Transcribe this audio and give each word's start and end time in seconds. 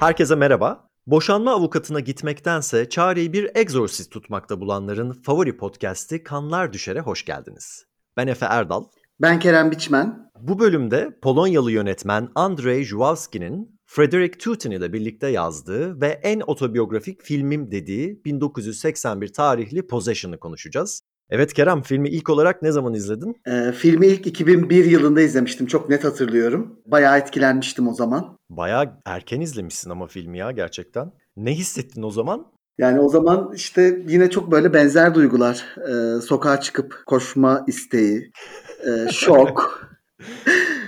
Herkese 0.00 0.34
merhaba. 0.34 0.88
Boşanma 1.06 1.52
avukatına 1.52 2.00
gitmektense 2.00 2.88
çareyi 2.88 3.32
bir 3.32 3.50
egzorsiz 3.54 4.08
tutmakta 4.08 4.60
bulanların 4.60 5.12
favori 5.12 5.56
podcast'i 5.56 6.22
Kanlar 6.22 6.72
Düşer'e 6.72 7.00
hoş 7.00 7.24
geldiniz. 7.24 7.86
Ben 8.16 8.26
Efe 8.26 8.46
Erdal. 8.46 8.84
Ben 9.20 9.38
Kerem 9.38 9.70
Biçmen. 9.70 10.30
Bu 10.40 10.58
bölümde 10.58 11.18
Polonyalı 11.22 11.72
yönetmen 11.72 12.28
Andrzej 12.34 12.86
Żuławski'nin 12.86 13.80
Frederick 13.86 14.38
Tutin 14.38 14.70
ile 14.70 14.92
birlikte 14.92 15.28
yazdığı 15.28 16.00
ve 16.00 16.06
en 16.06 16.40
otobiyografik 16.46 17.22
filmim 17.22 17.70
dediği 17.70 18.24
1981 18.24 19.32
tarihli 19.32 19.86
Possession'ı 19.86 20.38
konuşacağız. 20.38 21.02
Evet 21.30 21.52
Kerem, 21.52 21.82
filmi 21.82 22.08
ilk 22.08 22.30
olarak 22.30 22.62
ne 22.62 22.72
zaman 22.72 22.94
izledin? 22.94 23.36
Ee, 23.46 23.72
filmi 23.72 24.06
ilk 24.06 24.26
2001 24.26 24.84
yılında 24.84 25.20
izlemiştim. 25.20 25.66
Çok 25.66 25.88
net 25.88 26.04
hatırlıyorum. 26.04 26.80
Bayağı 26.86 27.18
etkilenmiştim 27.18 27.88
o 27.88 27.94
zaman. 27.94 28.38
Bayağı 28.50 29.00
erken 29.06 29.40
izlemişsin 29.40 29.90
ama 29.90 30.06
filmi 30.06 30.38
ya 30.38 30.50
gerçekten. 30.50 31.12
Ne 31.36 31.54
hissettin 31.54 32.02
o 32.02 32.10
zaman? 32.10 32.46
Yani 32.78 33.00
o 33.00 33.08
zaman 33.08 33.52
işte 33.54 34.02
yine 34.08 34.30
çok 34.30 34.50
böyle 34.50 34.72
benzer 34.72 35.14
duygular. 35.14 35.64
Ee, 35.88 36.20
sokağa 36.20 36.60
çıkıp 36.60 37.02
koşma 37.06 37.64
isteği, 37.66 38.30
e, 38.86 39.12
şok. 39.12 39.88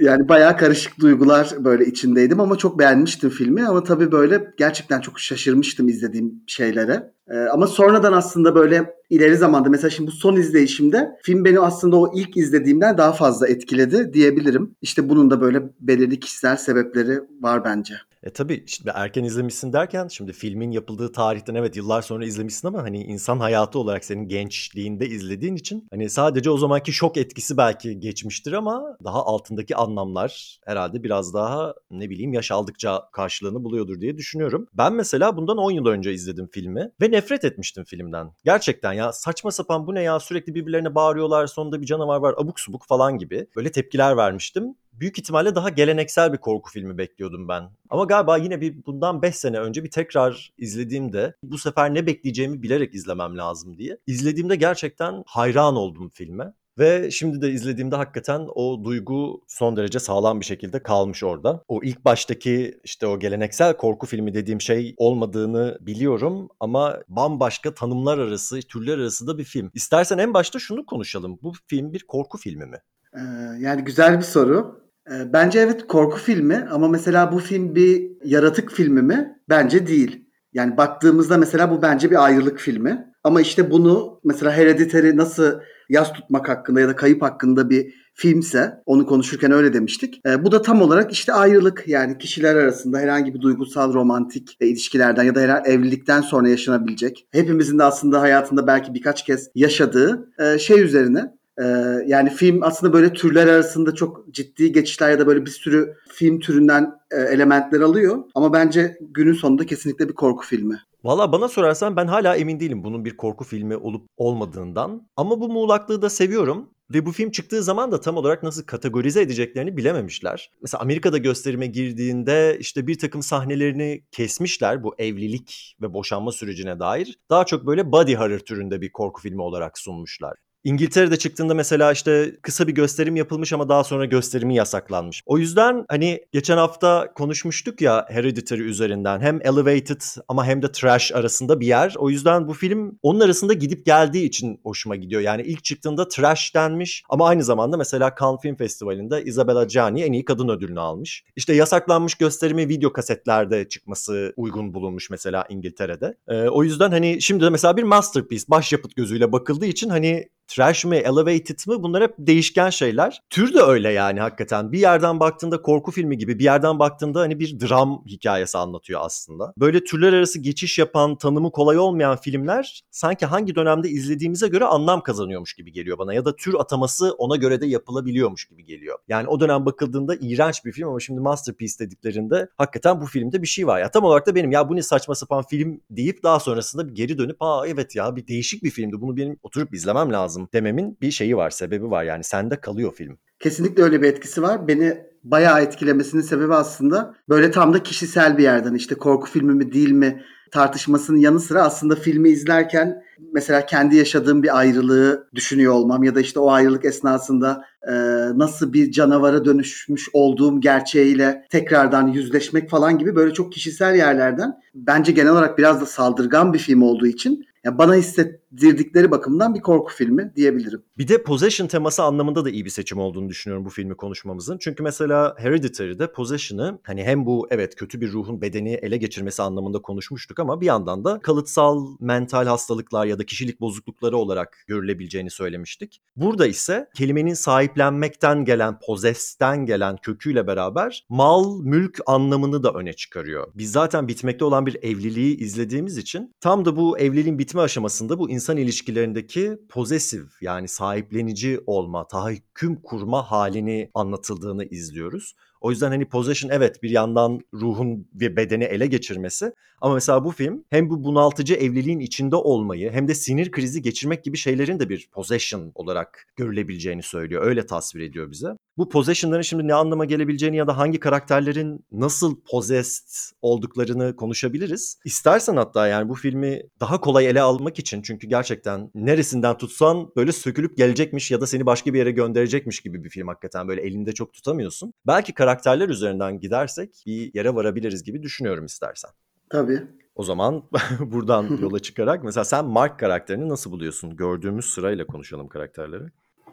yani 0.00 0.28
bayağı 0.28 0.56
karışık 0.56 1.00
duygular 1.00 1.54
böyle 1.58 1.86
içindeydim 1.86 2.40
ama 2.40 2.56
çok 2.56 2.78
beğenmiştim 2.78 3.30
filmi. 3.30 3.66
Ama 3.66 3.82
tabii 3.82 4.12
böyle 4.12 4.54
gerçekten 4.58 5.00
çok 5.00 5.20
şaşırmıştım 5.20 5.88
izlediğim 5.88 6.42
şeylere. 6.46 7.12
Ee, 7.28 7.36
ama 7.38 7.66
sonradan 7.66 8.12
aslında 8.12 8.54
böyle 8.54 8.94
ileri 9.10 9.36
zamanda 9.36 9.68
mesela 9.68 9.90
şimdi 9.90 10.10
bu 10.10 10.12
son 10.12 10.36
izleyişimde 10.36 11.08
film 11.22 11.44
beni 11.44 11.60
aslında 11.60 11.96
o 11.96 12.12
ilk 12.14 12.36
izlediğimden 12.36 12.98
daha 12.98 13.12
fazla 13.12 13.48
etkiledi 13.48 14.12
diyebilirim. 14.12 14.76
İşte 14.82 15.08
bunun 15.08 15.30
da 15.30 15.40
böyle 15.40 15.62
belirli 15.80 16.20
kişisel 16.20 16.56
sebepleri 16.56 17.20
var 17.40 17.64
bence. 17.64 17.94
E 18.22 18.30
tabii 18.30 18.64
şimdi 18.66 18.90
erken 18.94 19.24
izlemişsin 19.24 19.72
derken 19.72 20.08
şimdi 20.08 20.32
filmin 20.32 20.70
yapıldığı 20.70 21.12
tarihten 21.12 21.54
evet 21.54 21.76
yıllar 21.76 22.02
sonra 22.02 22.24
izlemişsin 22.24 22.68
ama 22.68 22.82
hani 22.82 23.04
insan 23.04 23.38
hayatı 23.40 23.78
olarak 23.78 24.04
senin 24.04 24.28
gençliğinde 24.28 25.06
izlediğin 25.06 25.56
için 25.56 25.86
hani 25.90 26.10
sadece 26.10 26.50
o 26.50 26.56
zamanki 26.56 26.92
şok 26.92 27.16
etkisi 27.16 27.56
belki 27.56 28.00
geçmiştir 28.00 28.52
ama 28.52 28.96
daha 29.04 29.26
altındaki 29.26 29.76
anlamlar 29.76 30.58
herhalde 30.66 31.02
biraz 31.02 31.34
daha 31.34 31.74
ne 31.90 32.10
bileyim 32.10 32.32
yaş 32.32 32.50
aldıkça 32.50 33.08
karşılığını 33.12 33.64
buluyordur 33.64 34.00
diye 34.00 34.16
düşünüyorum. 34.16 34.68
Ben 34.74 34.92
mesela 34.92 35.36
bundan 35.36 35.58
10 35.58 35.70
yıl 35.70 35.86
önce 35.86 36.12
izledim 36.12 36.48
filmi 36.52 36.90
ve 37.00 37.10
nefret 37.10 37.44
etmiştim 37.44 37.84
filmden. 37.84 38.32
Gerçekten 38.44 38.92
ya 38.92 39.12
saçma 39.12 39.50
sapan 39.50 39.86
bu 39.86 39.94
ne 39.94 40.02
ya 40.02 40.20
sürekli 40.20 40.54
birbirlerine 40.54 40.94
bağırıyorlar 40.94 41.46
sonunda 41.46 41.80
bir 41.80 41.86
canavar 41.86 42.20
var 42.20 42.34
abuk 42.38 42.60
subuk 42.60 42.84
falan 42.88 43.18
gibi 43.18 43.46
böyle 43.56 43.72
tepkiler 43.72 44.16
vermiştim 44.16 44.74
büyük 44.92 45.18
ihtimalle 45.18 45.54
daha 45.54 45.68
geleneksel 45.68 46.32
bir 46.32 46.38
korku 46.38 46.70
filmi 46.70 46.98
bekliyordum 46.98 47.48
ben. 47.48 47.62
Ama 47.90 48.04
galiba 48.04 48.36
yine 48.36 48.60
bir 48.60 48.86
bundan 48.86 49.22
5 49.22 49.36
sene 49.36 49.58
önce 49.58 49.84
bir 49.84 49.90
tekrar 49.90 50.52
izlediğimde 50.58 51.34
bu 51.42 51.58
sefer 51.58 51.94
ne 51.94 52.06
bekleyeceğimi 52.06 52.62
bilerek 52.62 52.94
izlemem 52.94 53.38
lazım 53.38 53.78
diye. 53.78 53.98
İzlediğimde 54.06 54.56
gerçekten 54.56 55.22
hayran 55.26 55.76
oldum 55.76 56.08
filme. 56.08 56.52
Ve 56.78 57.10
şimdi 57.10 57.42
de 57.42 57.50
izlediğimde 57.50 57.96
hakikaten 57.96 58.48
o 58.54 58.84
duygu 58.84 59.42
son 59.48 59.76
derece 59.76 59.98
sağlam 59.98 60.40
bir 60.40 60.44
şekilde 60.44 60.82
kalmış 60.82 61.24
orada. 61.24 61.62
O 61.68 61.80
ilk 61.82 62.04
baştaki 62.04 62.80
işte 62.84 63.06
o 63.06 63.18
geleneksel 63.18 63.76
korku 63.76 64.06
filmi 64.06 64.34
dediğim 64.34 64.60
şey 64.60 64.94
olmadığını 64.96 65.78
biliyorum 65.80 66.48
ama 66.60 66.98
bambaşka 67.08 67.74
tanımlar 67.74 68.18
arası, 68.18 68.60
türler 68.60 68.98
arası 68.98 69.26
da 69.26 69.38
bir 69.38 69.44
film. 69.44 69.70
İstersen 69.74 70.18
en 70.18 70.34
başta 70.34 70.58
şunu 70.58 70.86
konuşalım. 70.86 71.38
Bu 71.42 71.52
film 71.66 71.92
bir 71.92 72.00
korku 72.00 72.38
filmi 72.38 72.66
mi? 72.66 72.78
Ee, 73.14 73.20
yani 73.58 73.84
güzel 73.84 74.18
bir 74.18 74.24
soru. 74.24 74.82
Ee, 75.10 75.32
bence 75.32 75.60
evet 75.60 75.86
korku 75.86 76.18
filmi 76.18 76.66
ama 76.70 76.88
mesela 76.88 77.32
bu 77.32 77.38
film 77.38 77.74
bir 77.74 78.10
yaratık 78.24 78.72
filmi 78.72 79.02
mi? 79.02 79.38
Bence 79.48 79.86
değil. 79.86 80.24
Yani 80.52 80.76
baktığımızda 80.76 81.38
mesela 81.38 81.70
bu 81.70 81.82
bence 81.82 82.10
bir 82.10 82.24
ayrılık 82.24 82.58
filmi. 82.58 83.12
Ama 83.24 83.40
işte 83.40 83.70
bunu 83.70 84.20
mesela 84.24 84.52
Hereditary 84.52 85.16
nasıl 85.16 85.60
yaz 85.88 86.12
tutmak 86.12 86.48
hakkında 86.48 86.80
ya 86.80 86.88
da 86.88 86.96
kayıp 86.96 87.22
hakkında 87.22 87.70
bir 87.70 87.94
filmse 88.14 88.82
onu 88.86 89.06
konuşurken 89.06 89.52
öyle 89.52 89.72
demiştik. 89.72 90.20
E, 90.26 90.44
bu 90.44 90.52
da 90.52 90.62
tam 90.62 90.82
olarak 90.82 91.12
işte 91.12 91.32
ayrılık 91.32 91.84
yani 91.86 92.18
kişiler 92.18 92.56
arasında 92.56 92.98
herhangi 92.98 93.34
bir 93.34 93.40
duygusal 93.40 93.94
romantik 93.94 94.56
ilişkilerden 94.60 95.22
ya 95.22 95.34
da 95.34 95.40
herhangi 95.40 95.70
evlilikten 95.70 96.20
sonra 96.20 96.48
yaşanabilecek. 96.48 97.26
Hepimizin 97.32 97.78
de 97.78 97.84
aslında 97.84 98.20
hayatında 98.20 98.66
belki 98.66 98.94
birkaç 98.94 99.24
kez 99.24 99.50
yaşadığı 99.54 100.28
e, 100.38 100.58
şey 100.58 100.82
üzerine 100.82 101.32
ee, 101.60 101.64
yani 102.06 102.30
film 102.30 102.62
aslında 102.62 102.92
böyle 102.92 103.12
türler 103.12 103.46
arasında 103.46 103.94
çok 103.94 104.34
ciddi 104.34 104.72
geçişler 104.72 105.10
ya 105.10 105.18
da 105.18 105.26
böyle 105.26 105.46
bir 105.46 105.50
sürü 105.50 105.94
film 106.08 106.40
türünden 106.40 106.92
e, 107.10 107.16
elementler 107.16 107.80
alıyor. 107.80 108.24
Ama 108.34 108.52
bence 108.52 108.98
günün 109.00 109.32
sonunda 109.32 109.66
kesinlikle 109.66 110.08
bir 110.08 110.14
korku 110.14 110.46
filmi. 110.46 110.78
Valla 111.04 111.32
bana 111.32 111.48
sorarsan 111.48 111.96
ben 111.96 112.06
hala 112.06 112.36
emin 112.36 112.60
değilim 112.60 112.84
bunun 112.84 113.04
bir 113.04 113.16
korku 113.16 113.44
filmi 113.44 113.76
olup 113.76 114.06
olmadığından. 114.16 115.08
Ama 115.16 115.40
bu 115.40 115.48
muğlaklığı 115.48 116.02
da 116.02 116.10
seviyorum. 116.10 116.70
Ve 116.94 117.06
bu 117.06 117.12
film 117.12 117.30
çıktığı 117.30 117.62
zaman 117.62 117.92
da 117.92 118.00
tam 118.00 118.16
olarak 118.16 118.42
nasıl 118.42 118.62
kategorize 118.62 119.22
edeceklerini 119.22 119.76
bilememişler. 119.76 120.50
Mesela 120.62 120.80
Amerika'da 120.80 121.18
gösterime 121.18 121.66
girdiğinde 121.66 122.56
işte 122.60 122.86
bir 122.86 122.98
takım 122.98 123.22
sahnelerini 123.22 124.04
kesmişler 124.10 124.82
bu 124.82 124.94
evlilik 124.98 125.76
ve 125.82 125.94
boşanma 125.94 126.32
sürecine 126.32 126.78
dair. 126.78 127.18
Daha 127.30 127.46
çok 127.46 127.66
böyle 127.66 127.92
body 127.92 128.14
horror 128.14 128.38
türünde 128.38 128.80
bir 128.80 128.92
korku 128.92 129.22
filmi 129.22 129.42
olarak 129.42 129.78
sunmuşlar. 129.78 130.34
İngiltere'de 130.64 131.16
çıktığında 131.16 131.54
mesela 131.54 131.92
işte 131.92 132.36
kısa 132.42 132.66
bir 132.66 132.72
gösterim 132.72 133.16
yapılmış 133.16 133.52
ama 133.52 133.68
daha 133.68 133.84
sonra 133.84 134.04
gösterimi 134.04 134.54
yasaklanmış. 134.54 135.22
O 135.26 135.38
yüzden 135.38 135.84
hani 135.88 136.20
geçen 136.32 136.56
hafta 136.56 137.12
konuşmuştuk 137.14 137.80
ya 137.80 138.06
Hereditary 138.08 138.62
üzerinden 138.62 139.20
hem 139.20 139.40
elevated 139.42 140.00
ama 140.28 140.46
hem 140.46 140.62
de 140.62 140.72
trash 140.72 141.12
arasında 141.12 141.60
bir 141.60 141.66
yer. 141.66 141.94
O 141.98 142.10
yüzden 142.10 142.48
bu 142.48 142.52
film 142.52 142.98
onun 143.02 143.20
arasında 143.20 143.52
gidip 143.52 143.86
geldiği 143.86 144.24
için 144.24 144.60
hoşuma 144.62 144.96
gidiyor. 144.96 145.20
Yani 145.20 145.42
ilk 145.42 145.64
çıktığında 145.64 146.08
trash 146.08 146.54
denmiş 146.54 147.02
ama 147.08 147.28
aynı 147.28 147.44
zamanda 147.44 147.76
mesela 147.76 148.14
Cannes 148.20 148.40
Film 148.40 148.56
Festivali'nde 148.56 149.24
Isabella 149.24 149.64
Gianni 149.64 150.02
en 150.02 150.12
iyi 150.12 150.24
kadın 150.24 150.48
ödülünü 150.48 150.80
almış. 150.80 151.24
İşte 151.36 151.54
yasaklanmış 151.54 152.14
gösterimi 152.14 152.68
video 152.68 152.92
kasetlerde 152.92 153.68
çıkması 153.68 154.32
uygun 154.36 154.74
bulunmuş 154.74 155.10
mesela 155.10 155.44
İngiltere'de. 155.48 156.16
Ee, 156.28 156.48
o 156.48 156.64
yüzden 156.64 156.90
hani 156.90 157.22
şimdi 157.22 157.44
de 157.44 157.50
mesela 157.50 157.76
bir 157.76 157.82
masterpiece 157.82 158.44
başyapıt 158.48 158.96
gözüyle 158.96 159.32
bakıldığı 159.32 159.66
için 159.66 159.88
hani 159.88 160.28
trash 160.54 160.84
mi, 160.84 160.96
elevated 160.96 161.58
mi 161.68 161.82
bunlar 161.82 162.02
hep 162.02 162.14
değişken 162.18 162.70
şeyler. 162.70 163.22
Tür 163.30 163.54
de 163.54 163.60
öyle 163.60 163.92
yani 163.92 164.20
hakikaten. 164.20 164.72
Bir 164.72 164.78
yerden 164.78 165.20
baktığında 165.20 165.62
korku 165.62 165.90
filmi 165.90 166.18
gibi, 166.18 166.38
bir 166.38 166.44
yerden 166.44 166.78
baktığında 166.78 167.20
hani 167.20 167.40
bir 167.40 167.60
dram 167.60 168.04
hikayesi 168.06 168.58
anlatıyor 168.58 169.00
aslında. 169.04 169.52
Böyle 169.58 169.84
türler 169.84 170.12
arası 170.12 170.38
geçiş 170.38 170.78
yapan, 170.78 171.16
tanımı 171.16 171.52
kolay 171.52 171.78
olmayan 171.78 172.16
filmler 172.16 172.82
sanki 172.90 173.26
hangi 173.26 173.54
dönemde 173.54 173.88
izlediğimize 173.88 174.48
göre 174.48 174.64
anlam 174.64 175.00
kazanıyormuş 175.00 175.54
gibi 175.54 175.72
geliyor 175.72 175.98
bana 175.98 176.14
ya 176.14 176.24
da 176.24 176.36
tür 176.36 176.54
ataması 176.54 177.12
ona 177.12 177.36
göre 177.36 177.60
de 177.60 177.66
yapılabiliyormuş 177.66 178.44
gibi 178.44 178.64
geliyor. 178.64 178.98
Yani 179.08 179.28
o 179.28 179.40
dönem 179.40 179.66
bakıldığında 179.66 180.14
iğrenç 180.20 180.64
bir 180.64 180.72
film 180.72 180.88
ama 180.88 181.00
şimdi 181.00 181.20
masterpiece 181.20 181.78
dediklerinde 181.78 182.48
hakikaten 182.56 183.00
bu 183.00 183.06
filmde 183.06 183.42
bir 183.42 183.46
şey 183.46 183.66
var. 183.66 183.80
Ya 183.80 183.90
tam 183.90 184.04
olarak 184.04 184.26
da 184.26 184.34
benim 184.34 184.52
ya 184.52 184.68
bu 184.68 184.76
ne 184.76 184.82
saçma 184.82 185.14
sapan 185.14 185.44
film 185.50 185.80
deyip 185.90 186.22
daha 186.22 186.40
sonrasında 186.40 186.88
bir 186.88 186.94
geri 186.94 187.18
dönüp 187.18 187.36
aa 187.40 187.66
evet 187.66 187.96
ya 187.96 188.16
bir 188.16 188.26
değişik 188.26 188.62
bir 188.62 188.70
filmdi 188.70 189.00
bunu 189.00 189.16
benim 189.16 189.38
oturup 189.42 189.74
izlemem 189.74 190.12
lazım 190.12 190.41
lazım 190.42 190.48
dememin 190.52 190.98
bir 191.00 191.10
şeyi 191.10 191.36
var, 191.36 191.50
sebebi 191.50 191.90
var. 191.90 192.04
Yani 192.04 192.24
sende 192.24 192.56
kalıyor 192.56 192.94
film. 192.94 193.18
Kesinlikle 193.40 193.82
öyle 193.82 194.02
bir 194.02 194.08
etkisi 194.08 194.42
var. 194.42 194.68
Beni 194.68 194.98
bayağı 195.24 195.62
etkilemesinin 195.62 196.22
sebebi 196.22 196.54
aslında 196.54 197.14
böyle 197.28 197.50
tam 197.50 197.72
da 197.72 197.82
kişisel 197.82 198.38
bir 198.38 198.42
yerden 198.42 198.74
işte 198.74 198.94
korku 198.94 199.30
filmi 199.30 199.54
mi 199.54 199.72
değil 199.72 199.92
mi 199.92 200.22
tartışmasının 200.52 201.18
yanı 201.18 201.40
sıra 201.40 201.62
aslında 201.62 201.94
filmi 201.94 202.28
izlerken 202.28 203.02
mesela 203.32 203.66
kendi 203.66 203.96
yaşadığım 203.96 204.42
bir 204.42 204.58
ayrılığı 204.58 205.28
düşünüyor 205.34 205.72
olmam 205.72 206.02
ya 206.02 206.14
da 206.14 206.20
işte 206.20 206.40
o 206.40 206.50
ayrılık 206.50 206.84
esnasında 206.84 207.64
e, 207.88 207.92
nasıl 208.38 208.72
bir 208.72 208.92
canavara 208.92 209.44
dönüşmüş 209.44 210.08
olduğum 210.12 210.60
gerçeğiyle 210.60 211.46
tekrardan 211.50 212.08
yüzleşmek 212.08 212.70
falan 212.70 212.98
gibi 212.98 213.16
böyle 213.16 213.32
çok 213.32 213.52
kişisel 213.52 213.94
yerlerden 213.94 214.52
bence 214.74 215.12
genel 215.12 215.32
olarak 215.32 215.58
biraz 215.58 215.80
da 215.80 215.86
saldırgan 215.86 216.52
bir 216.52 216.58
film 216.58 216.82
olduğu 216.82 217.06
için 217.06 217.44
yani 217.64 217.78
bana 217.78 217.94
hissettirdikleri 217.94 219.10
bakımdan 219.10 219.54
bir 219.54 219.60
korku 219.60 219.94
filmi 219.94 220.32
diyebilirim. 220.36 220.82
Bir 220.98 221.08
de 221.08 221.22
possession 221.22 221.66
teması 221.66 222.02
anlamında 222.02 222.44
da 222.44 222.50
iyi 222.50 222.64
bir 222.64 222.70
seçim 222.70 222.98
olduğunu 222.98 223.28
düşünüyorum 223.28 223.64
bu 223.64 223.70
filmi 223.70 223.94
konuşmamızın. 223.94 224.58
Çünkü 224.58 224.82
mesela 224.82 225.34
Hereditary'de 225.38 226.12
possession'ı 226.12 226.78
hani 226.82 227.04
hem 227.04 227.26
bu 227.26 227.46
evet 227.50 227.74
kötü 227.74 228.00
bir 228.00 228.12
ruhun 228.12 228.40
bedeni 228.40 228.72
ele 228.72 228.96
geçirmesi 228.96 229.42
anlamında 229.42 229.82
konuşmuştuk 229.82 230.38
ama 230.38 230.60
bir 230.60 230.66
yandan 230.66 231.04
da 231.04 231.20
kalıtsal 231.20 231.86
mental 232.00 232.46
hastalıklar 232.46 233.06
ya 233.06 233.18
da 233.18 233.26
kişilik 233.26 233.60
bozuklukları 233.60 234.16
olarak 234.16 234.64
görülebileceğini 234.66 235.30
söylemiştik. 235.30 236.00
Burada 236.16 236.46
ise 236.46 236.88
kelimenin 236.94 237.34
sahiplenmekten 237.34 238.44
gelen, 238.44 238.78
possess'ten 238.86 239.66
gelen 239.66 239.96
köküyle 239.96 240.46
beraber 240.46 241.06
mal, 241.08 241.60
mülk 241.60 241.98
anlamını 242.06 242.62
da 242.62 242.72
öne 242.72 242.92
çıkarıyor. 242.92 243.46
Biz 243.54 243.72
zaten 243.72 244.08
bitmekte 244.08 244.44
olan 244.44 244.66
bir 244.66 244.78
evliliği 244.82 245.36
izlediğimiz 245.36 245.98
için 245.98 246.34
tam 246.40 246.64
da 246.64 246.76
bu 246.76 246.98
evliliğin 246.98 247.38
bitme 247.52 247.62
aşamasında 247.62 248.18
bu 248.18 248.30
insan 248.30 248.56
ilişkilerindeki 248.56 249.58
possessive 249.68 250.28
yani 250.40 250.68
sahiplenici 250.68 251.60
olma, 251.66 252.06
tahakküm 252.08 252.82
kurma 252.82 253.30
halini 253.30 253.90
anlatıldığını 253.94 254.64
izliyoruz. 254.64 255.34
O 255.62 255.70
yüzden 255.70 255.88
hani 255.88 256.04
Possession 256.04 256.50
evet 256.50 256.82
bir 256.82 256.90
yandan 256.90 257.40
ruhun 257.54 258.08
ve 258.14 258.36
bedeni 258.36 258.64
ele 258.64 258.86
geçirmesi 258.86 259.52
ama 259.82 259.94
mesela 259.94 260.24
bu 260.24 260.30
film 260.30 260.64
hem 260.70 260.90
bu 260.90 261.04
bunaltıcı 261.04 261.54
evliliğin 261.54 262.00
içinde 262.00 262.36
olmayı 262.36 262.90
hem 262.90 263.08
de 263.08 263.14
sinir 263.14 263.50
krizi 263.50 263.82
geçirmek 263.82 264.24
gibi 264.24 264.36
şeylerin 264.36 264.80
de 264.80 264.88
bir 264.88 265.08
possession 265.12 265.72
olarak 265.74 266.26
görülebileceğini 266.36 267.02
söylüyor. 267.02 267.46
Öyle 267.46 267.66
tasvir 267.66 268.00
ediyor 268.00 268.30
bize. 268.30 268.48
Bu 268.76 268.88
possession'ların 268.88 269.42
şimdi 269.42 269.68
ne 269.68 269.74
anlama 269.74 270.04
gelebileceğini 270.04 270.56
ya 270.56 270.66
da 270.66 270.78
hangi 270.78 271.00
karakterlerin 271.00 271.84
nasıl 271.92 272.40
possessed 272.50 273.36
olduklarını 273.42 274.16
konuşabiliriz. 274.16 274.98
İstersen 275.04 275.56
hatta 275.56 275.86
yani 275.88 276.08
bu 276.08 276.14
filmi 276.14 276.62
daha 276.80 277.00
kolay 277.00 277.26
ele 277.26 277.40
almak 277.40 277.78
için 277.78 278.02
çünkü 278.02 278.26
gerçekten 278.26 278.90
neresinden 278.94 279.58
tutsan 279.58 280.10
böyle 280.16 280.32
sökülüp 280.32 280.76
gelecekmiş 280.76 281.30
ya 281.30 281.40
da 281.40 281.46
seni 281.46 281.66
başka 281.66 281.94
bir 281.94 281.98
yere 281.98 282.10
gönderecekmiş 282.10 282.80
gibi 282.80 283.04
bir 283.04 283.08
film 283.08 283.28
hakikaten 283.28 283.68
böyle 283.68 283.82
elinde 283.82 284.12
çok 284.12 284.32
tutamıyorsun. 284.32 284.92
Belki 285.06 285.32
karakterler 285.52 285.88
üzerinden 285.88 286.40
gidersek 286.40 287.02
bir 287.06 287.34
yere 287.34 287.54
varabiliriz 287.54 288.02
gibi 288.02 288.22
düşünüyorum 288.22 288.64
istersen. 288.64 289.10
Tabii. 289.50 289.82
O 290.14 290.24
zaman 290.24 290.62
buradan 291.00 291.58
yola 291.62 291.78
çıkarak 291.78 292.24
mesela 292.24 292.44
sen 292.44 292.64
Mark 292.64 292.98
karakterini 292.98 293.48
nasıl 293.48 293.70
buluyorsun? 293.70 294.16
Gördüğümüz 294.16 294.64
sırayla 294.64 295.06
konuşalım 295.06 295.48
karakterleri. 295.48 296.04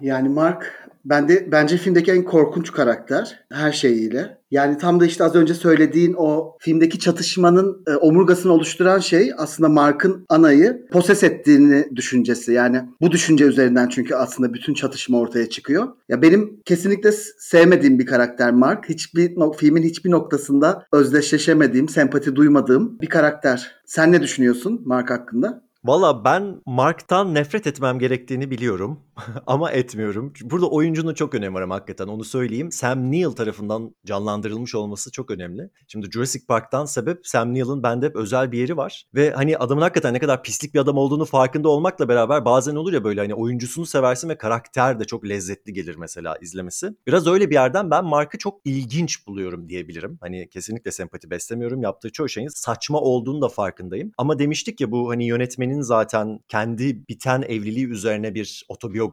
Yani 0.01 0.29
Mark 0.29 0.89
bende 1.05 1.51
bence 1.51 1.77
filmdeki 1.77 2.11
en 2.11 2.23
korkunç 2.23 2.71
karakter 2.71 3.39
her 3.51 3.71
şeyiyle. 3.71 4.39
Yani 4.51 4.77
tam 4.77 4.99
da 4.99 5.05
işte 5.05 5.23
az 5.23 5.35
önce 5.35 5.53
söylediğin 5.53 6.13
o 6.17 6.57
filmdeki 6.59 6.99
çatışmanın 6.99 7.83
e, 7.87 7.95
omurgasını 7.95 8.53
oluşturan 8.53 8.99
şey 8.99 9.31
aslında 9.37 9.69
Mark'ın 9.69 10.25
anayı 10.29 10.87
poses 10.91 11.23
ettiğini 11.23 11.95
düşüncesi. 11.95 12.53
Yani 12.53 12.81
bu 13.01 13.11
düşünce 13.11 13.45
üzerinden 13.45 13.89
çünkü 13.89 14.15
aslında 14.15 14.53
bütün 14.53 14.73
çatışma 14.73 15.19
ortaya 15.19 15.49
çıkıyor. 15.49 15.87
Ya 16.09 16.21
benim 16.21 16.61
kesinlikle 16.65 17.11
sevmediğim 17.39 17.99
bir 17.99 18.05
karakter 18.05 18.51
Mark. 18.53 18.89
Hiçbir 18.89 19.39
no, 19.39 19.51
filmin 19.51 19.83
hiçbir 19.83 20.11
noktasında 20.11 20.85
özdeşleşemediğim, 20.91 21.89
sempati 21.89 22.35
duymadığım 22.35 22.99
bir 23.01 23.09
karakter. 23.09 23.71
Sen 23.85 24.11
ne 24.11 24.21
düşünüyorsun 24.21 24.81
Mark 24.85 25.09
hakkında? 25.09 25.69
Valla 25.83 26.25
ben 26.25 26.55
Mark'tan 26.65 27.33
nefret 27.33 27.67
etmem 27.67 27.99
gerektiğini 27.99 28.51
biliyorum 28.51 28.99
ama 29.47 29.71
etmiyorum. 29.71 30.33
Burada 30.41 30.69
oyuncunun 30.69 31.13
çok 31.13 31.35
önemi 31.35 31.55
var 31.55 31.69
hakikaten 31.69 32.07
onu 32.07 32.23
söyleyeyim. 32.23 32.71
Sam 32.71 33.11
Neill 33.11 33.31
tarafından 33.31 33.95
canlandırılmış 34.05 34.75
olması 34.75 35.11
çok 35.11 35.31
önemli. 35.31 35.69
Şimdi 35.87 36.11
Jurassic 36.11 36.45
Park'tan 36.47 36.85
sebep 36.85 37.27
Sam 37.27 37.53
Neill'ın 37.53 37.83
bende 37.83 38.05
hep 38.05 38.15
özel 38.15 38.51
bir 38.51 38.57
yeri 38.57 38.77
var. 38.77 39.05
Ve 39.15 39.31
hani 39.31 39.57
adamın 39.57 39.81
hakikaten 39.81 40.13
ne 40.13 40.19
kadar 40.19 40.43
pislik 40.43 40.73
bir 40.73 40.79
adam 40.79 40.97
olduğunu 40.97 41.25
farkında 41.25 41.69
olmakla 41.69 42.07
beraber 42.09 42.45
bazen 42.45 42.75
olur 42.75 42.93
ya 42.93 43.03
böyle 43.03 43.21
hani 43.21 43.33
oyuncusunu 43.33 43.85
seversin 43.85 44.29
ve 44.29 44.37
karakter 44.37 44.99
de 44.99 45.05
çok 45.05 45.29
lezzetli 45.29 45.73
gelir 45.73 45.95
mesela 45.95 46.37
izlemesi. 46.41 46.89
Biraz 47.07 47.27
öyle 47.27 47.49
bir 47.49 47.55
yerden 47.55 47.91
ben 47.91 48.05
Mark'ı 48.05 48.37
çok 48.37 48.61
ilginç 48.65 49.27
buluyorum 49.27 49.69
diyebilirim. 49.69 50.17
Hani 50.21 50.49
kesinlikle 50.49 50.91
sempati 50.91 51.29
beslemiyorum. 51.29 51.81
Yaptığı 51.81 52.11
çoğu 52.11 52.29
şeyin 52.29 52.47
saçma 52.47 53.01
olduğunu 53.01 53.41
da 53.41 53.49
farkındayım. 53.49 54.11
Ama 54.17 54.39
demiştik 54.39 54.81
ya 54.81 54.91
bu 54.91 55.09
hani 55.09 55.27
yönetmenin 55.27 55.81
zaten 55.81 56.39
kendi 56.47 57.07
biten 57.07 57.41
evliliği 57.41 57.87
üzerine 57.87 58.35
bir 58.35 58.65
otobiyografik 58.69 59.08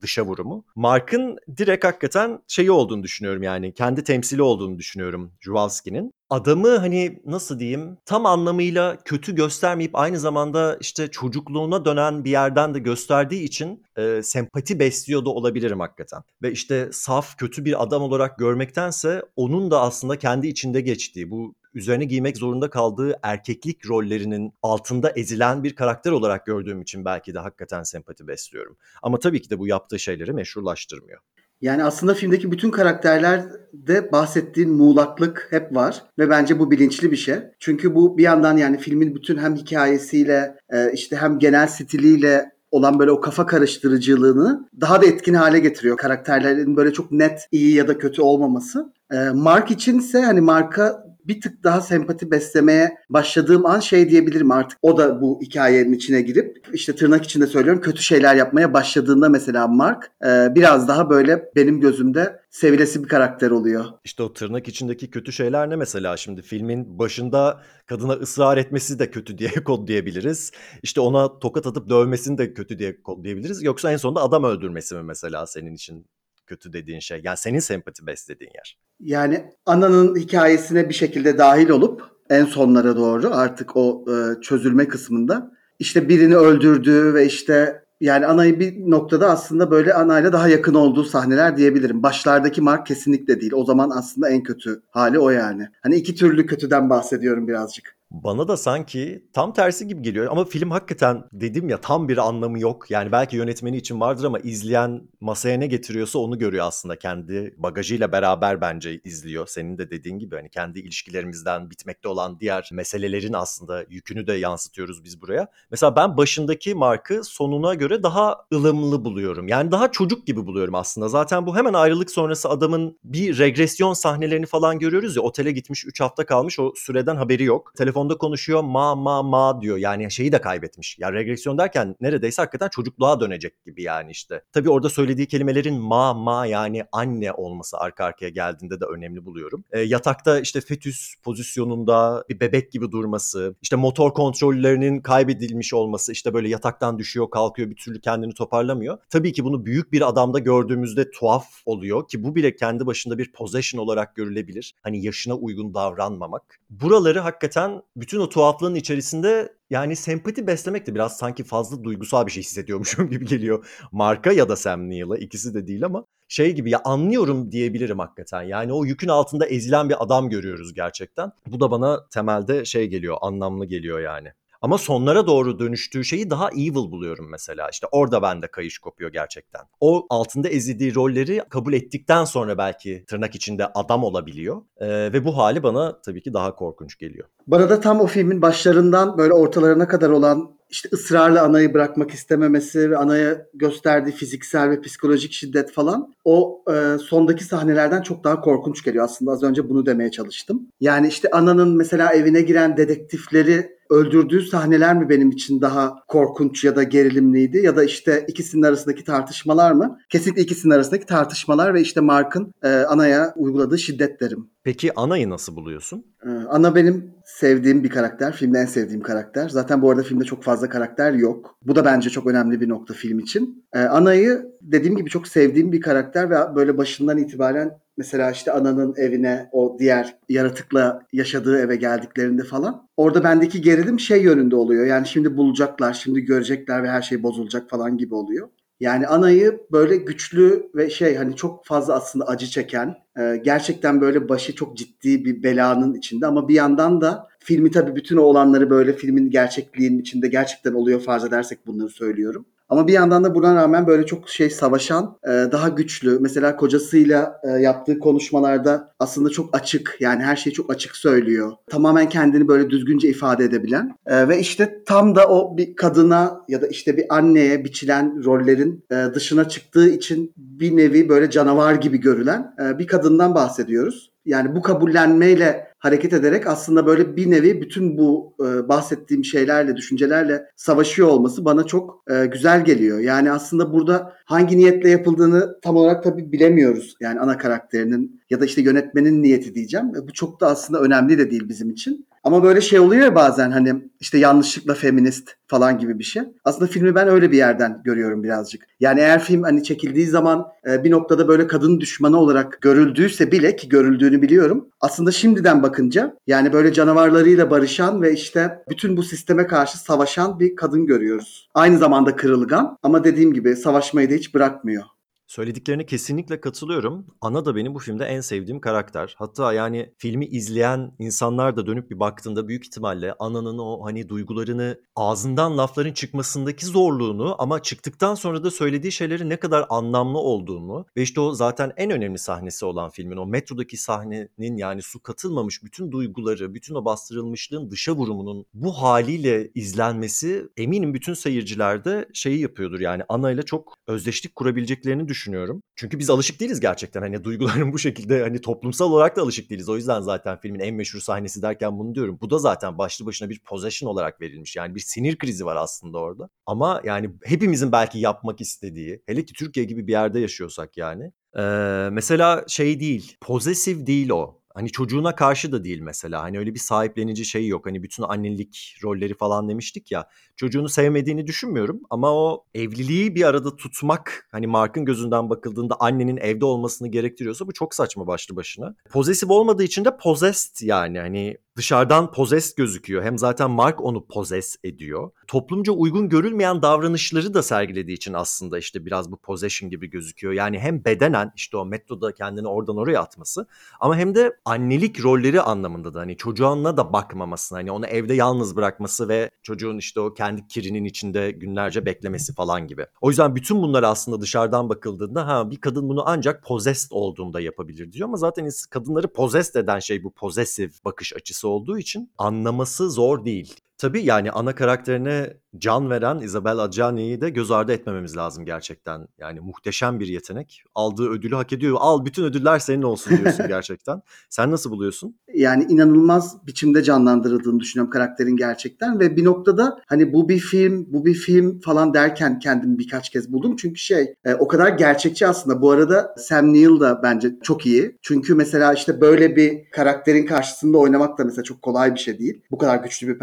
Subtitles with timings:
[0.00, 0.64] dışa vurumu.
[0.76, 7.58] Mark'ın direkt hakikaten şeyi olduğunu düşünüyorum yani kendi temsili olduğunu düşünüyorum Juvalski'nin adamı hani nasıl
[7.58, 13.84] diyeyim tam anlamıyla kötü göstermeyip aynı zamanda işte çocukluğuna dönen bir yerden de gösterdiği için
[13.96, 16.22] e, sempati besliyor da olabilirim hakikaten.
[16.42, 21.54] Ve işte saf kötü bir adam olarak görmektense onun da aslında kendi içinde geçtiği bu
[21.74, 27.38] üzerine giymek zorunda kaldığı erkeklik rollerinin altında ezilen bir karakter olarak gördüğüm için belki de
[27.38, 28.76] hakikaten sempati besliyorum.
[29.02, 31.20] Ama tabii ki de bu yaptığı şeyleri meşrulaştırmıyor.
[31.60, 37.36] Yani aslında filmdeki bütün karakterlerde bahsettiğin muğlaklık hep var ve bence bu bilinçli bir şey.
[37.58, 42.98] Çünkü bu bir yandan yani filmin bütün hem hikayesiyle e, işte hem genel stiliyle olan
[42.98, 45.96] böyle o kafa karıştırıcılığını daha da etkin hale getiriyor.
[45.96, 48.92] Karakterlerin böyle çok net iyi ya da kötü olmaması.
[49.12, 54.78] E, Mark içinse hani Mark'a bir tık daha sempati beslemeye başladığım an şey diyebilirim artık.
[54.82, 59.68] O da bu hikayenin içine girip işte tırnak içinde söylüyorum kötü şeyler yapmaya başladığında mesela
[59.68, 63.84] Mark e, biraz daha böyle benim gözümde sevilesi bir karakter oluyor.
[64.04, 69.10] İşte o tırnak içindeki kötü şeyler ne mesela şimdi filmin başında kadına ısrar etmesi de
[69.10, 70.52] kötü diye kodlayabiliriz.
[70.82, 73.62] İşte ona tokat atıp dövmesini de kötü diye kodlayabiliriz.
[73.62, 76.06] Yoksa en sonunda adam öldürmesi mi mesela senin için
[76.46, 77.20] kötü dediğin şey?
[77.24, 78.78] Yani senin sempati beslediğin yer.
[79.00, 85.50] Yani ananın hikayesine bir şekilde dahil olup en sonlara doğru artık o e, çözülme kısmında
[85.78, 91.04] işte birini öldürdüğü ve işte yani anayı bir noktada aslında böyle anayla daha yakın olduğu
[91.04, 92.02] sahneler diyebilirim.
[92.02, 93.52] Başlardaki Mark kesinlikle değil.
[93.54, 95.68] O zaman aslında en kötü hali o yani.
[95.82, 97.96] Hani iki türlü kötüden bahsediyorum birazcık.
[98.10, 102.60] Bana da sanki tam tersi gibi geliyor ama film hakikaten dedim ya tam bir anlamı
[102.60, 102.90] yok.
[102.90, 108.12] Yani belki yönetmeni için vardır ama izleyen masaya ne getiriyorsa onu görüyor aslında kendi bagajıyla
[108.12, 109.46] beraber bence izliyor.
[109.46, 115.04] Senin de dediğin gibi hani kendi ilişkilerimizden bitmekte olan diğer meselelerin aslında yükünü de yansıtıyoruz
[115.04, 115.48] biz buraya.
[115.70, 119.48] Mesela ben başındaki Mark'ı sonuna göre daha ılımlı buluyorum.
[119.48, 121.08] Yani daha çocuk gibi buluyorum aslında.
[121.08, 126.00] Zaten bu hemen ayrılık sonrası adamın bir regresyon sahnelerini falan görüyoruz ya otele gitmiş 3
[126.00, 127.72] hafta kalmış o süreden haberi yok.
[127.76, 129.76] Telefon telefonda konuşuyor ma ma ma diyor.
[129.76, 130.98] Yani şeyi de kaybetmiş.
[130.98, 134.42] Ya regresyon derken neredeyse hakikaten çocukluğa dönecek gibi yani işte.
[134.52, 139.64] Tabii orada söylediği kelimelerin ma ma yani anne olması arka arkaya geldiğinde de önemli buluyorum.
[139.72, 146.34] E, yatakta işte fetüs pozisyonunda bir bebek gibi durması, işte motor kontrollerinin kaybedilmiş olması, işte
[146.34, 148.98] böyle yataktan düşüyor, kalkıyor, bir türlü kendini toparlamıyor.
[149.10, 153.32] Tabii ki bunu büyük bir adamda gördüğümüzde tuhaf oluyor ki bu bile kendi başında bir
[153.32, 154.74] possession olarak görülebilir.
[154.82, 156.60] Hani yaşına uygun davranmamak.
[156.70, 162.32] Buraları hakikaten bütün o tuhaflığın içerisinde yani sempati beslemek de biraz sanki fazla duygusal bir
[162.32, 163.66] şey hissediyormuşum gibi geliyor.
[163.92, 168.42] Marka ya da Sam Neill'a ikisi de değil ama şey gibi ya anlıyorum diyebilirim hakikaten.
[168.42, 171.32] Yani o yükün altında ezilen bir adam görüyoruz gerçekten.
[171.46, 174.32] Bu da bana temelde şey geliyor, anlamlı geliyor yani.
[174.64, 177.68] Ama sonlara doğru dönüştüğü şeyi daha evil buluyorum mesela.
[177.72, 179.60] İşte orada bende kayış kopuyor gerçekten.
[179.80, 184.62] O altında ezildiği rolleri kabul ettikten sonra belki tırnak içinde adam olabiliyor.
[184.78, 187.28] Ee, ve bu hali bana tabii ki daha korkunç geliyor.
[187.46, 192.90] Bana da tam o filmin başlarından böyle ortalarına kadar olan işte ısrarla anayı bırakmak istememesi
[192.90, 198.84] ve anaya gösterdiği fiziksel ve psikolojik şiddet falan o e, sondaki sahnelerden çok daha korkunç
[198.84, 199.04] geliyor.
[199.04, 200.68] Aslında az önce bunu demeye çalıştım.
[200.80, 206.76] Yani işte ananın mesela evine giren dedektifleri öldürdüğü sahneler mi benim için daha korkunç ya
[206.76, 209.98] da gerilimliydi ya da işte ikisinin arasındaki tartışmalar mı?
[210.10, 214.50] Kesinlikle ikisinin arasındaki tartışmalar ve işte Mark'ın e, anaya uyguladığı şiddet derim.
[214.64, 216.04] Peki Ana'yı nasıl buluyorsun?
[216.26, 218.32] Ee, Ana benim sevdiğim bir karakter.
[218.32, 219.48] Filmde en sevdiğim karakter.
[219.48, 221.58] Zaten bu arada filmde çok fazla karakter yok.
[221.62, 223.64] Bu da bence çok önemli bir nokta film için.
[223.72, 228.94] Ee, Ana'yı dediğim gibi çok sevdiğim bir karakter ve böyle başından itibaren mesela işte ananın
[228.96, 232.88] evine o diğer yaratıkla yaşadığı eve geldiklerinde falan.
[232.96, 234.86] Orada bendeki gerilim şey yönünde oluyor.
[234.86, 238.48] Yani şimdi bulacaklar, şimdi görecekler ve her şey bozulacak falan gibi oluyor.
[238.80, 244.28] Yani anayı böyle güçlü ve şey hani çok fazla aslında acı çeken, e, gerçekten böyle
[244.28, 248.70] başı çok ciddi bir belanın içinde ama bir yandan da filmi tabii bütün o olanları
[248.70, 252.46] böyle filmin gerçekliğinin içinde gerçekten oluyor farz edersek bunları söylüyorum.
[252.68, 256.18] Ama bir yandan da buna rağmen böyle çok şey savaşan, e, daha güçlü.
[256.20, 259.96] Mesela kocasıyla e, yaptığı konuşmalarda aslında çok açık.
[260.00, 261.52] Yani her şeyi çok açık söylüyor.
[261.70, 263.96] Tamamen kendini böyle düzgünce ifade edebilen.
[264.06, 268.84] E, ve işte tam da o bir kadına ya da işte bir anneye biçilen rollerin
[269.14, 274.10] dışına çıktığı için bir nevi böyle canavar gibi görülen bir kadından bahsediyoruz.
[274.24, 280.46] Yani bu kabullenmeyle hareket ederek aslında böyle bir nevi bütün bu e, bahsettiğim şeylerle, düşüncelerle
[280.56, 282.98] savaşıyor olması bana çok e, güzel geliyor.
[282.98, 286.96] Yani aslında burada hangi niyetle yapıldığını tam olarak tabii bilemiyoruz.
[287.00, 289.92] Yani ana karakterinin ya da işte yönetmenin niyeti diyeceğim.
[290.08, 292.06] Bu çok da aslında önemli de değil bizim için.
[292.24, 296.22] Ama böyle şey oluyor ya bazen hani işte yanlışlıkla feminist falan gibi bir şey.
[296.44, 298.66] Aslında filmi ben öyle bir yerden görüyorum birazcık.
[298.80, 303.56] Yani eğer film hani çekildiği zaman e, bir noktada böyle kadın düşmanı olarak görüldüyse bile
[303.56, 304.68] ki görüldüğünü biliyorum.
[304.80, 310.56] Aslında şimdiden bakınca yani böyle canavarlarıyla barışan ve işte bütün bu sisteme karşı savaşan bir
[310.56, 311.48] kadın görüyoruz.
[311.54, 314.82] Aynı zamanda kırılgan ama dediğim gibi savaşmayı da hiç bırakmıyor.
[315.26, 317.06] Söylediklerine kesinlikle katılıyorum.
[317.20, 319.14] Ana da benim bu filmde en sevdiğim karakter.
[319.18, 324.80] Hatta yani filmi izleyen insanlar da dönüp bir baktığında büyük ihtimalle Ana'nın o hani duygularını
[324.96, 331.02] ağzından lafların çıkmasındaki zorluğunu ama çıktıktan sonra da söylediği şeylerin ne kadar anlamlı olduğunu ve
[331.02, 335.92] işte o zaten en önemli sahnesi olan filmin o metrodaki sahnenin yani su katılmamış bütün
[335.92, 343.02] duyguları, bütün o bastırılmışlığın dışa vurumunun bu haliyle izlenmesi eminim bütün seyircilerde şeyi yapıyordur yani
[343.08, 345.62] Ana ile çok özdeşlik kurabileceklerini düşünüyorum.
[345.76, 347.00] Çünkü biz alışık değiliz gerçekten.
[347.00, 349.68] Hani duyguların bu şekilde hani toplumsal olarak da alışık değiliz.
[349.68, 352.18] O yüzden zaten filmin en meşhur sahnesi derken bunu diyorum.
[352.20, 354.56] Bu da zaten başlı başına bir possession olarak verilmiş.
[354.56, 356.28] Yani bir sinir krizi var aslında orada.
[356.46, 361.12] Ama yani hepimizin belki yapmak istediği, hele ki Türkiye gibi bir yerde yaşıyorsak yani.
[361.38, 364.43] Ee, mesela şey değil, possessive değil o.
[364.54, 366.22] Hani çocuğuna karşı da değil mesela.
[366.22, 367.66] Hani öyle bir sahiplenici şey yok.
[367.66, 370.08] Hani bütün annelik rolleri falan demiştik ya.
[370.36, 376.44] Çocuğunu sevmediğini düşünmüyorum ama o evliliği bir arada tutmak hani Mark'ın gözünden bakıldığında annenin evde
[376.44, 378.74] olmasını gerektiriyorsa bu çok saçma başlı başına.
[378.90, 383.02] Possessive olmadığı için de possessed yani hani dışarıdan possessed gözüküyor.
[383.02, 385.10] Hem zaten Mark onu possess ediyor.
[385.26, 390.32] Toplumca uygun görülmeyen davranışları da sergilediği için aslında işte biraz bu possession gibi gözüküyor.
[390.32, 393.46] Yani hem bedenen işte o metroda kendini oradan oraya atması
[393.80, 398.56] ama hem de annelik rolleri anlamında da hani çocuğuna da bakmaması, hani onu evde yalnız
[398.56, 402.86] bırakması ve çocuğun işte o kendi kirinin içinde günlerce beklemesi falan gibi.
[403.00, 407.92] O yüzden bütün bunlar aslında dışarıdan bakıldığında ha bir kadın bunu ancak possessed olduğunda yapabilir
[407.92, 413.24] diyor ama zaten kadınları possessed eden şey bu possessive bakış açısı olduğu için anlaması zor
[413.24, 413.54] değil.
[413.84, 419.08] Tabii yani ana karakterine can veren Isabel Adjani'yi de göz ardı etmememiz lazım gerçekten.
[419.18, 420.64] Yani muhteşem bir yetenek.
[420.74, 421.76] Aldığı ödülü hak ediyor.
[421.80, 424.02] Al bütün ödüller senin olsun diyorsun gerçekten.
[424.30, 425.16] Sen nasıl buluyorsun?
[425.34, 431.04] Yani inanılmaz biçimde canlandırıldığını düşünüyorum karakterin gerçekten ve bir noktada hani bu bir film, bu
[431.04, 433.56] bir film falan derken kendimi birkaç kez buldum.
[433.56, 435.62] Çünkü şey e, o kadar gerçekçi aslında.
[435.62, 437.98] Bu arada Sam Neill da bence çok iyi.
[438.02, 442.42] Çünkü mesela işte böyle bir karakterin karşısında oynamak da mesela çok kolay bir şey değil.
[442.50, 443.18] Bu kadar güçlü bir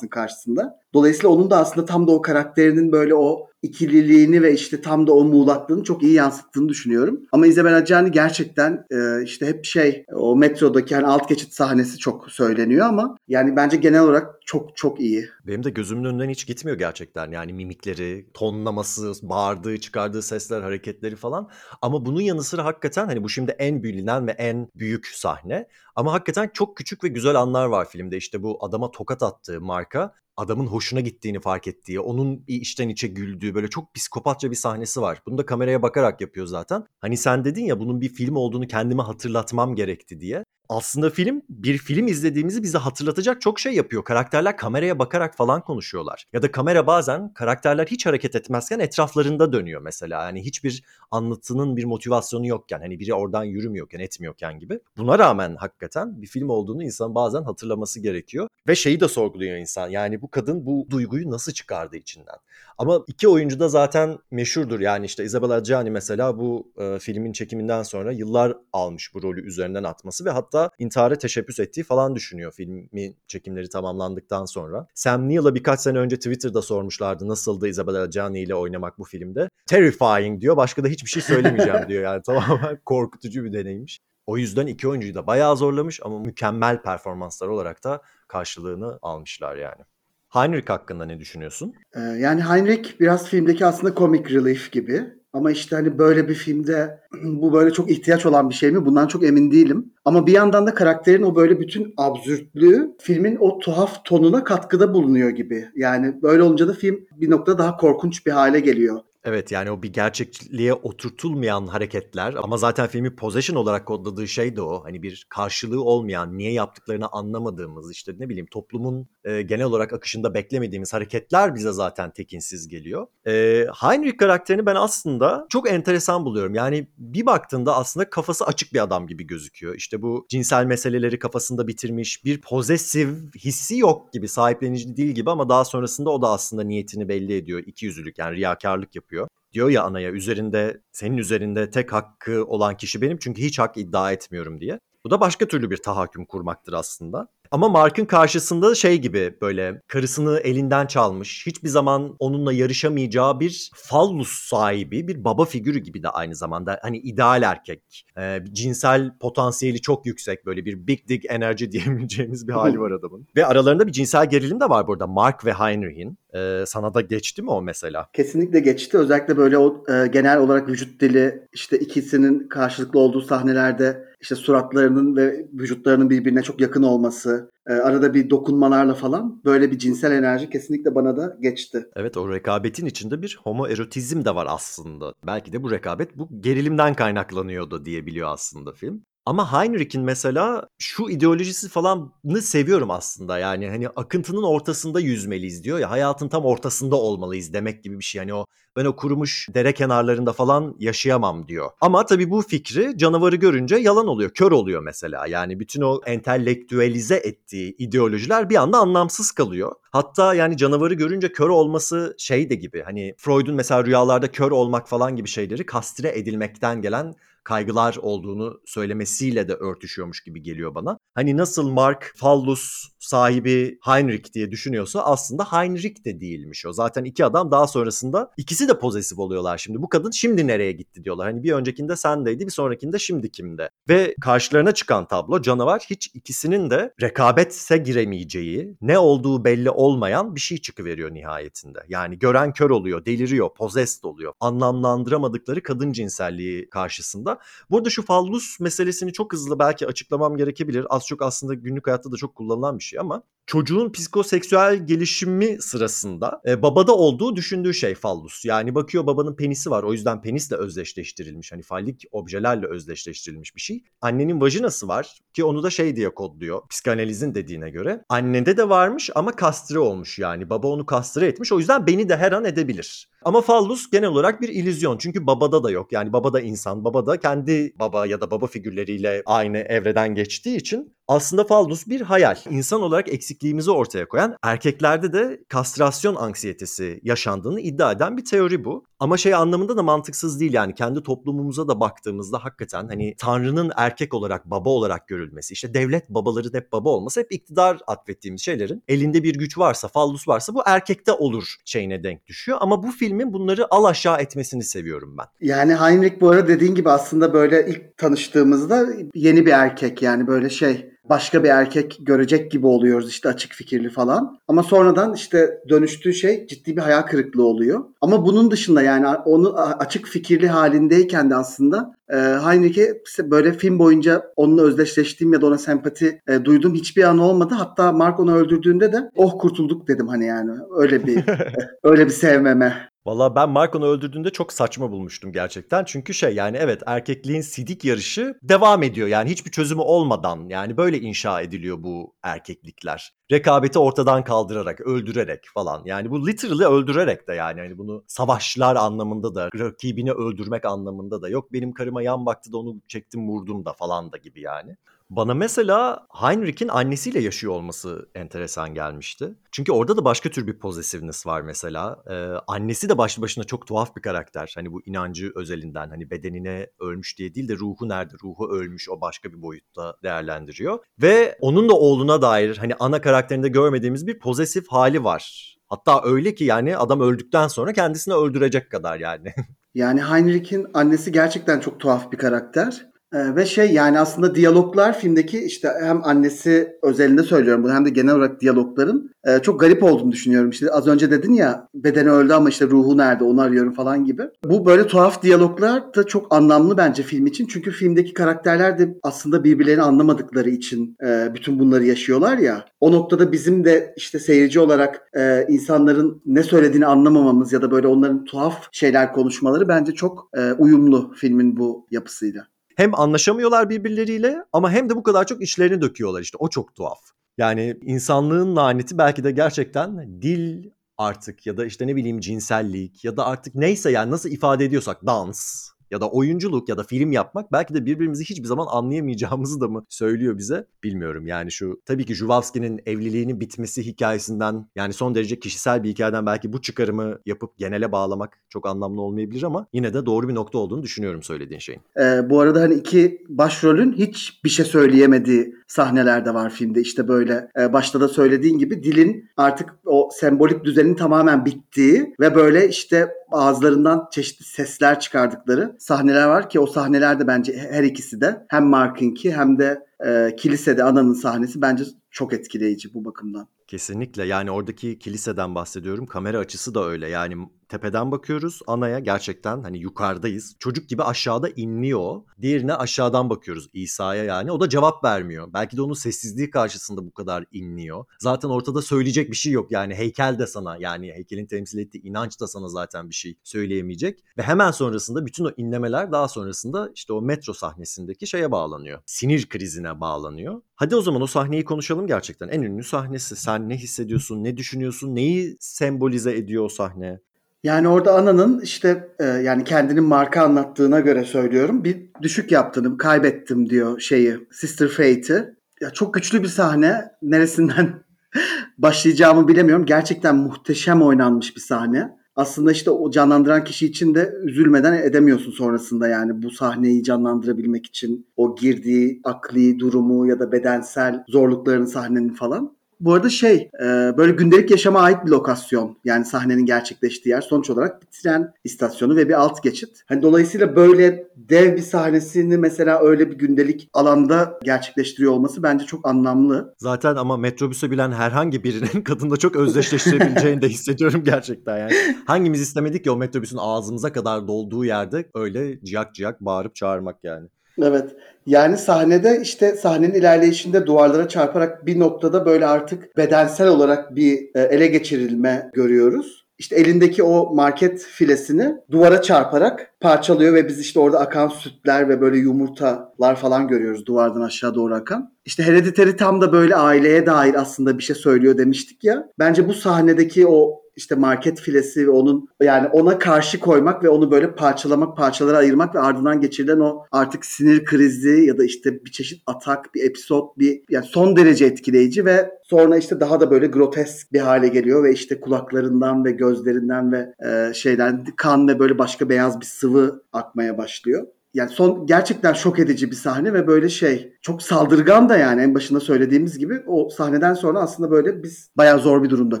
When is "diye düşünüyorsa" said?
224.32-225.02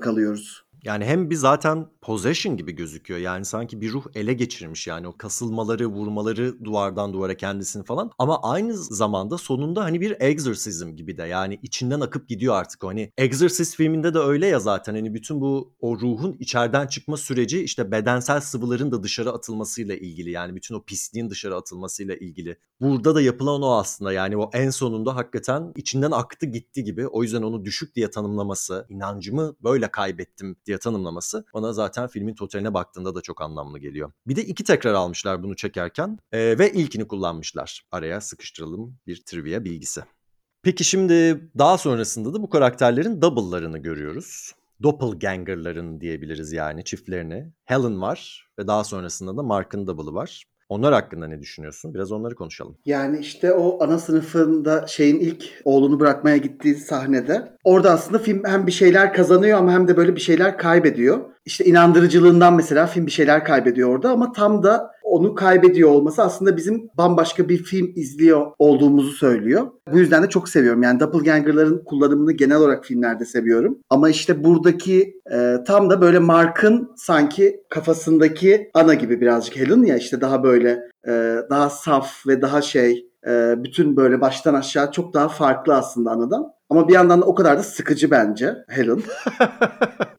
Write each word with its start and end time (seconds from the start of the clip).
kalıyoruz. 0.00 0.69
Yani 0.84 1.04
hem 1.04 1.30
bir 1.30 1.34
zaten 1.34 1.86
possession 2.00 2.56
gibi 2.56 2.72
gözüküyor. 2.72 3.20
Yani 3.20 3.44
sanki 3.44 3.80
bir 3.80 3.92
ruh 3.92 4.04
ele 4.14 4.32
geçirmiş 4.32 4.86
yani 4.86 5.08
o 5.08 5.16
kasılmaları, 5.18 5.86
vurmaları 5.86 6.64
duvardan 6.64 7.12
duvara 7.12 7.36
kendisini 7.36 7.84
falan. 7.84 8.10
Ama 8.18 8.42
aynı 8.42 8.76
zamanda 8.76 9.38
sonunda 9.38 9.84
hani 9.84 10.00
bir 10.00 10.16
exorcism 10.20 10.96
gibi 10.96 11.16
de 11.16 11.22
yani 11.22 11.58
içinden 11.62 12.00
akıp 12.00 12.28
gidiyor 12.28 12.54
artık. 12.54 12.84
Hani 12.84 13.12
Exorcist 13.18 13.76
filminde 13.76 14.14
de 14.14 14.18
öyle 14.18 14.46
ya 14.46 14.60
zaten 14.60 14.94
hani 14.94 15.14
bütün 15.14 15.40
bu 15.40 15.74
o 15.80 16.00
ruhun 16.00 16.36
içeriden 16.38 16.86
çıkma 16.86 17.16
süreci 17.16 17.62
işte 17.62 17.90
bedensel 17.90 18.40
sıvıların 18.40 18.92
da 18.92 19.02
dışarı 19.02 19.32
atılmasıyla 19.32 19.94
ilgili. 19.94 20.30
Yani 20.30 20.54
bütün 20.56 20.74
o 20.74 20.84
pisliğin 20.84 21.30
dışarı 21.30 21.56
atılmasıyla 21.56 22.16
ilgili. 22.16 22.56
Burada 22.80 23.14
da 23.14 23.20
yapılan 23.20 23.62
o 23.62 23.72
aslında 23.72 24.12
yani 24.12 24.36
o 24.36 24.50
en 24.52 24.70
sonunda 24.70 25.16
hakikaten 25.16 25.72
içinden 25.76 26.10
aktı 26.10 26.46
gitti 26.46 26.84
gibi. 26.84 27.06
O 27.06 27.22
yüzden 27.22 27.42
onu 27.42 27.64
düşük 27.64 27.94
diye 27.94 28.10
tanımlaması, 28.10 28.86
inancımı 28.88 29.56
böyle 29.62 29.90
kaybettim 29.90 30.56
diye 30.70 30.78
tanımlaması 30.78 31.44
bana 31.54 31.72
zaten 31.72 32.06
filmin 32.06 32.34
totaline 32.34 32.74
baktığında 32.74 33.14
da 33.14 33.20
çok 33.20 33.42
anlamlı 33.42 33.78
geliyor. 33.78 34.12
Bir 34.26 34.36
de 34.36 34.44
iki 34.44 34.64
tekrar 34.64 34.94
almışlar 34.94 35.42
bunu 35.42 35.56
çekerken 35.56 36.18
e, 36.32 36.58
ve 36.58 36.72
ilkini 36.72 37.08
kullanmışlar. 37.08 37.82
Araya 37.90 38.20
sıkıştıralım 38.20 38.96
bir 39.06 39.22
trivia 39.26 39.64
bilgisi. 39.64 40.00
Peki 40.62 40.84
şimdi 40.84 41.50
daha 41.58 41.78
sonrasında 41.78 42.34
da 42.34 42.42
bu 42.42 42.50
karakterlerin 42.50 43.22
double'larını 43.22 43.78
görüyoruz. 43.78 44.52
Doppelganger'ların 44.82 46.00
diyebiliriz 46.00 46.52
yani 46.52 46.84
çiftlerini. 46.84 47.52
Helen 47.64 48.02
var 48.02 48.48
ve 48.58 48.66
daha 48.66 48.84
sonrasında 48.84 49.36
da 49.36 49.42
Mark'ın 49.42 49.86
double'ı 49.86 50.14
var. 50.14 50.44
Onlar 50.70 50.92
hakkında 50.94 51.26
ne 51.26 51.40
düşünüyorsun? 51.40 51.94
Biraz 51.94 52.12
onları 52.12 52.34
konuşalım. 52.34 52.76
Yani 52.86 53.18
işte 53.18 53.52
o 53.52 53.84
ana 53.84 53.98
sınıfında 53.98 54.86
şeyin 54.86 55.20
ilk 55.20 55.44
oğlunu 55.64 56.00
bırakmaya 56.00 56.36
gittiği 56.36 56.74
sahnede 56.74 57.56
orada 57.64 57.90
aslında 57.90 58.18
film 58.18 58.42
hem 58.44 58.66
bir 58.66 58.72
şeyler 58.72 59.14
kazanıyor 59.14 59.58
ama 59.58 59.72
hem 59.72 59.88
de 59.88 59.96
böyle 59.96 60.16
bir 60.16 60.20
şeyler 60.20 60.58
kaybediyor. 60.58 61.20
İşte 61.44 61.64
inandırıcılığından 61.64 62.54
mesela 62.54 62.86
film 62.86 63.06
bir 63.06 63.10
şeyler 63.10 63.44
kaybediyor 63.44 63.88
orada 63.88 64.10
ama 64.10 64.32
tam 64.32 64.62
da 64.62 64.90
onu 65.02 65.34
kaybediyor 65.34 65.90
olması 65.90 66.22
aslında 66.22 66.56
bizim 66.56 66.88
bambaşka 66.98 67.48
bir 67.48 67.62
film 67.62 67.92
izliyor 67.96 68.46
olduğumuzu 68.58 69.12
söylüyor. 69.12 69.66
Bu 69.92 69.98
yüzden 69.98 70.22
de 70.22 70.28
çok 70.28 70.48
seviyorum. 70.48 70.82
Yani 70.82 71.00
Doppelganger'ların 71.00 71.84
kullanımını 71.84 72.32
genel 72.32 72.56
olarak 72.56 72.84
filmlerde 72.84 73.24
seviyorum. 73.24 73.78
Ama 73.90 74.08
işte 74.10 74.44
buradaki 74.44 75.20
e, 75.32 75.56
tam 75.66 75.90
da 75.90 76.00
böyle 76.00 76.18
Mark'ın 76.18 76.92
sanki 76.96 77.62
kafasındaki 77.70 78.70
ana 78.74 78.94
gibi 78.94 79.20
birazcık 79.20 79.56
Helen 79.56 79.82
ya 79.82 79.96
işte 79.96 80.20
daha 80.20 80.42
böyle 80.42 80.80
e, 81.06 81.36
daha 81.50 81.70
saf 81.70 82.26
ve 82.26 82.42
daha 82.42 82.62
şey 82.62 83.06
e, 83.26 83.54
bütün 83.56 83.96
böyle 83.96 84.20
baştan 84.20 84.54
aşağı 84.54 84.92
çok 84.92 85.14
daha 85.14 85.28
farklı 85.28 85.74
aslında 85.74 86.10
anadan. 86.10 86.52
Ama 86.70 86.88
bir 86.88 86.94
yandan 86.94 87.22
da 87.22 87.24
o 87.24 87.34
kadar 87.34 87.58
da 87.58 87.62
sıkıcı 87.62 88.10
bence 88.10 88.56
Helen. 88.68 89.02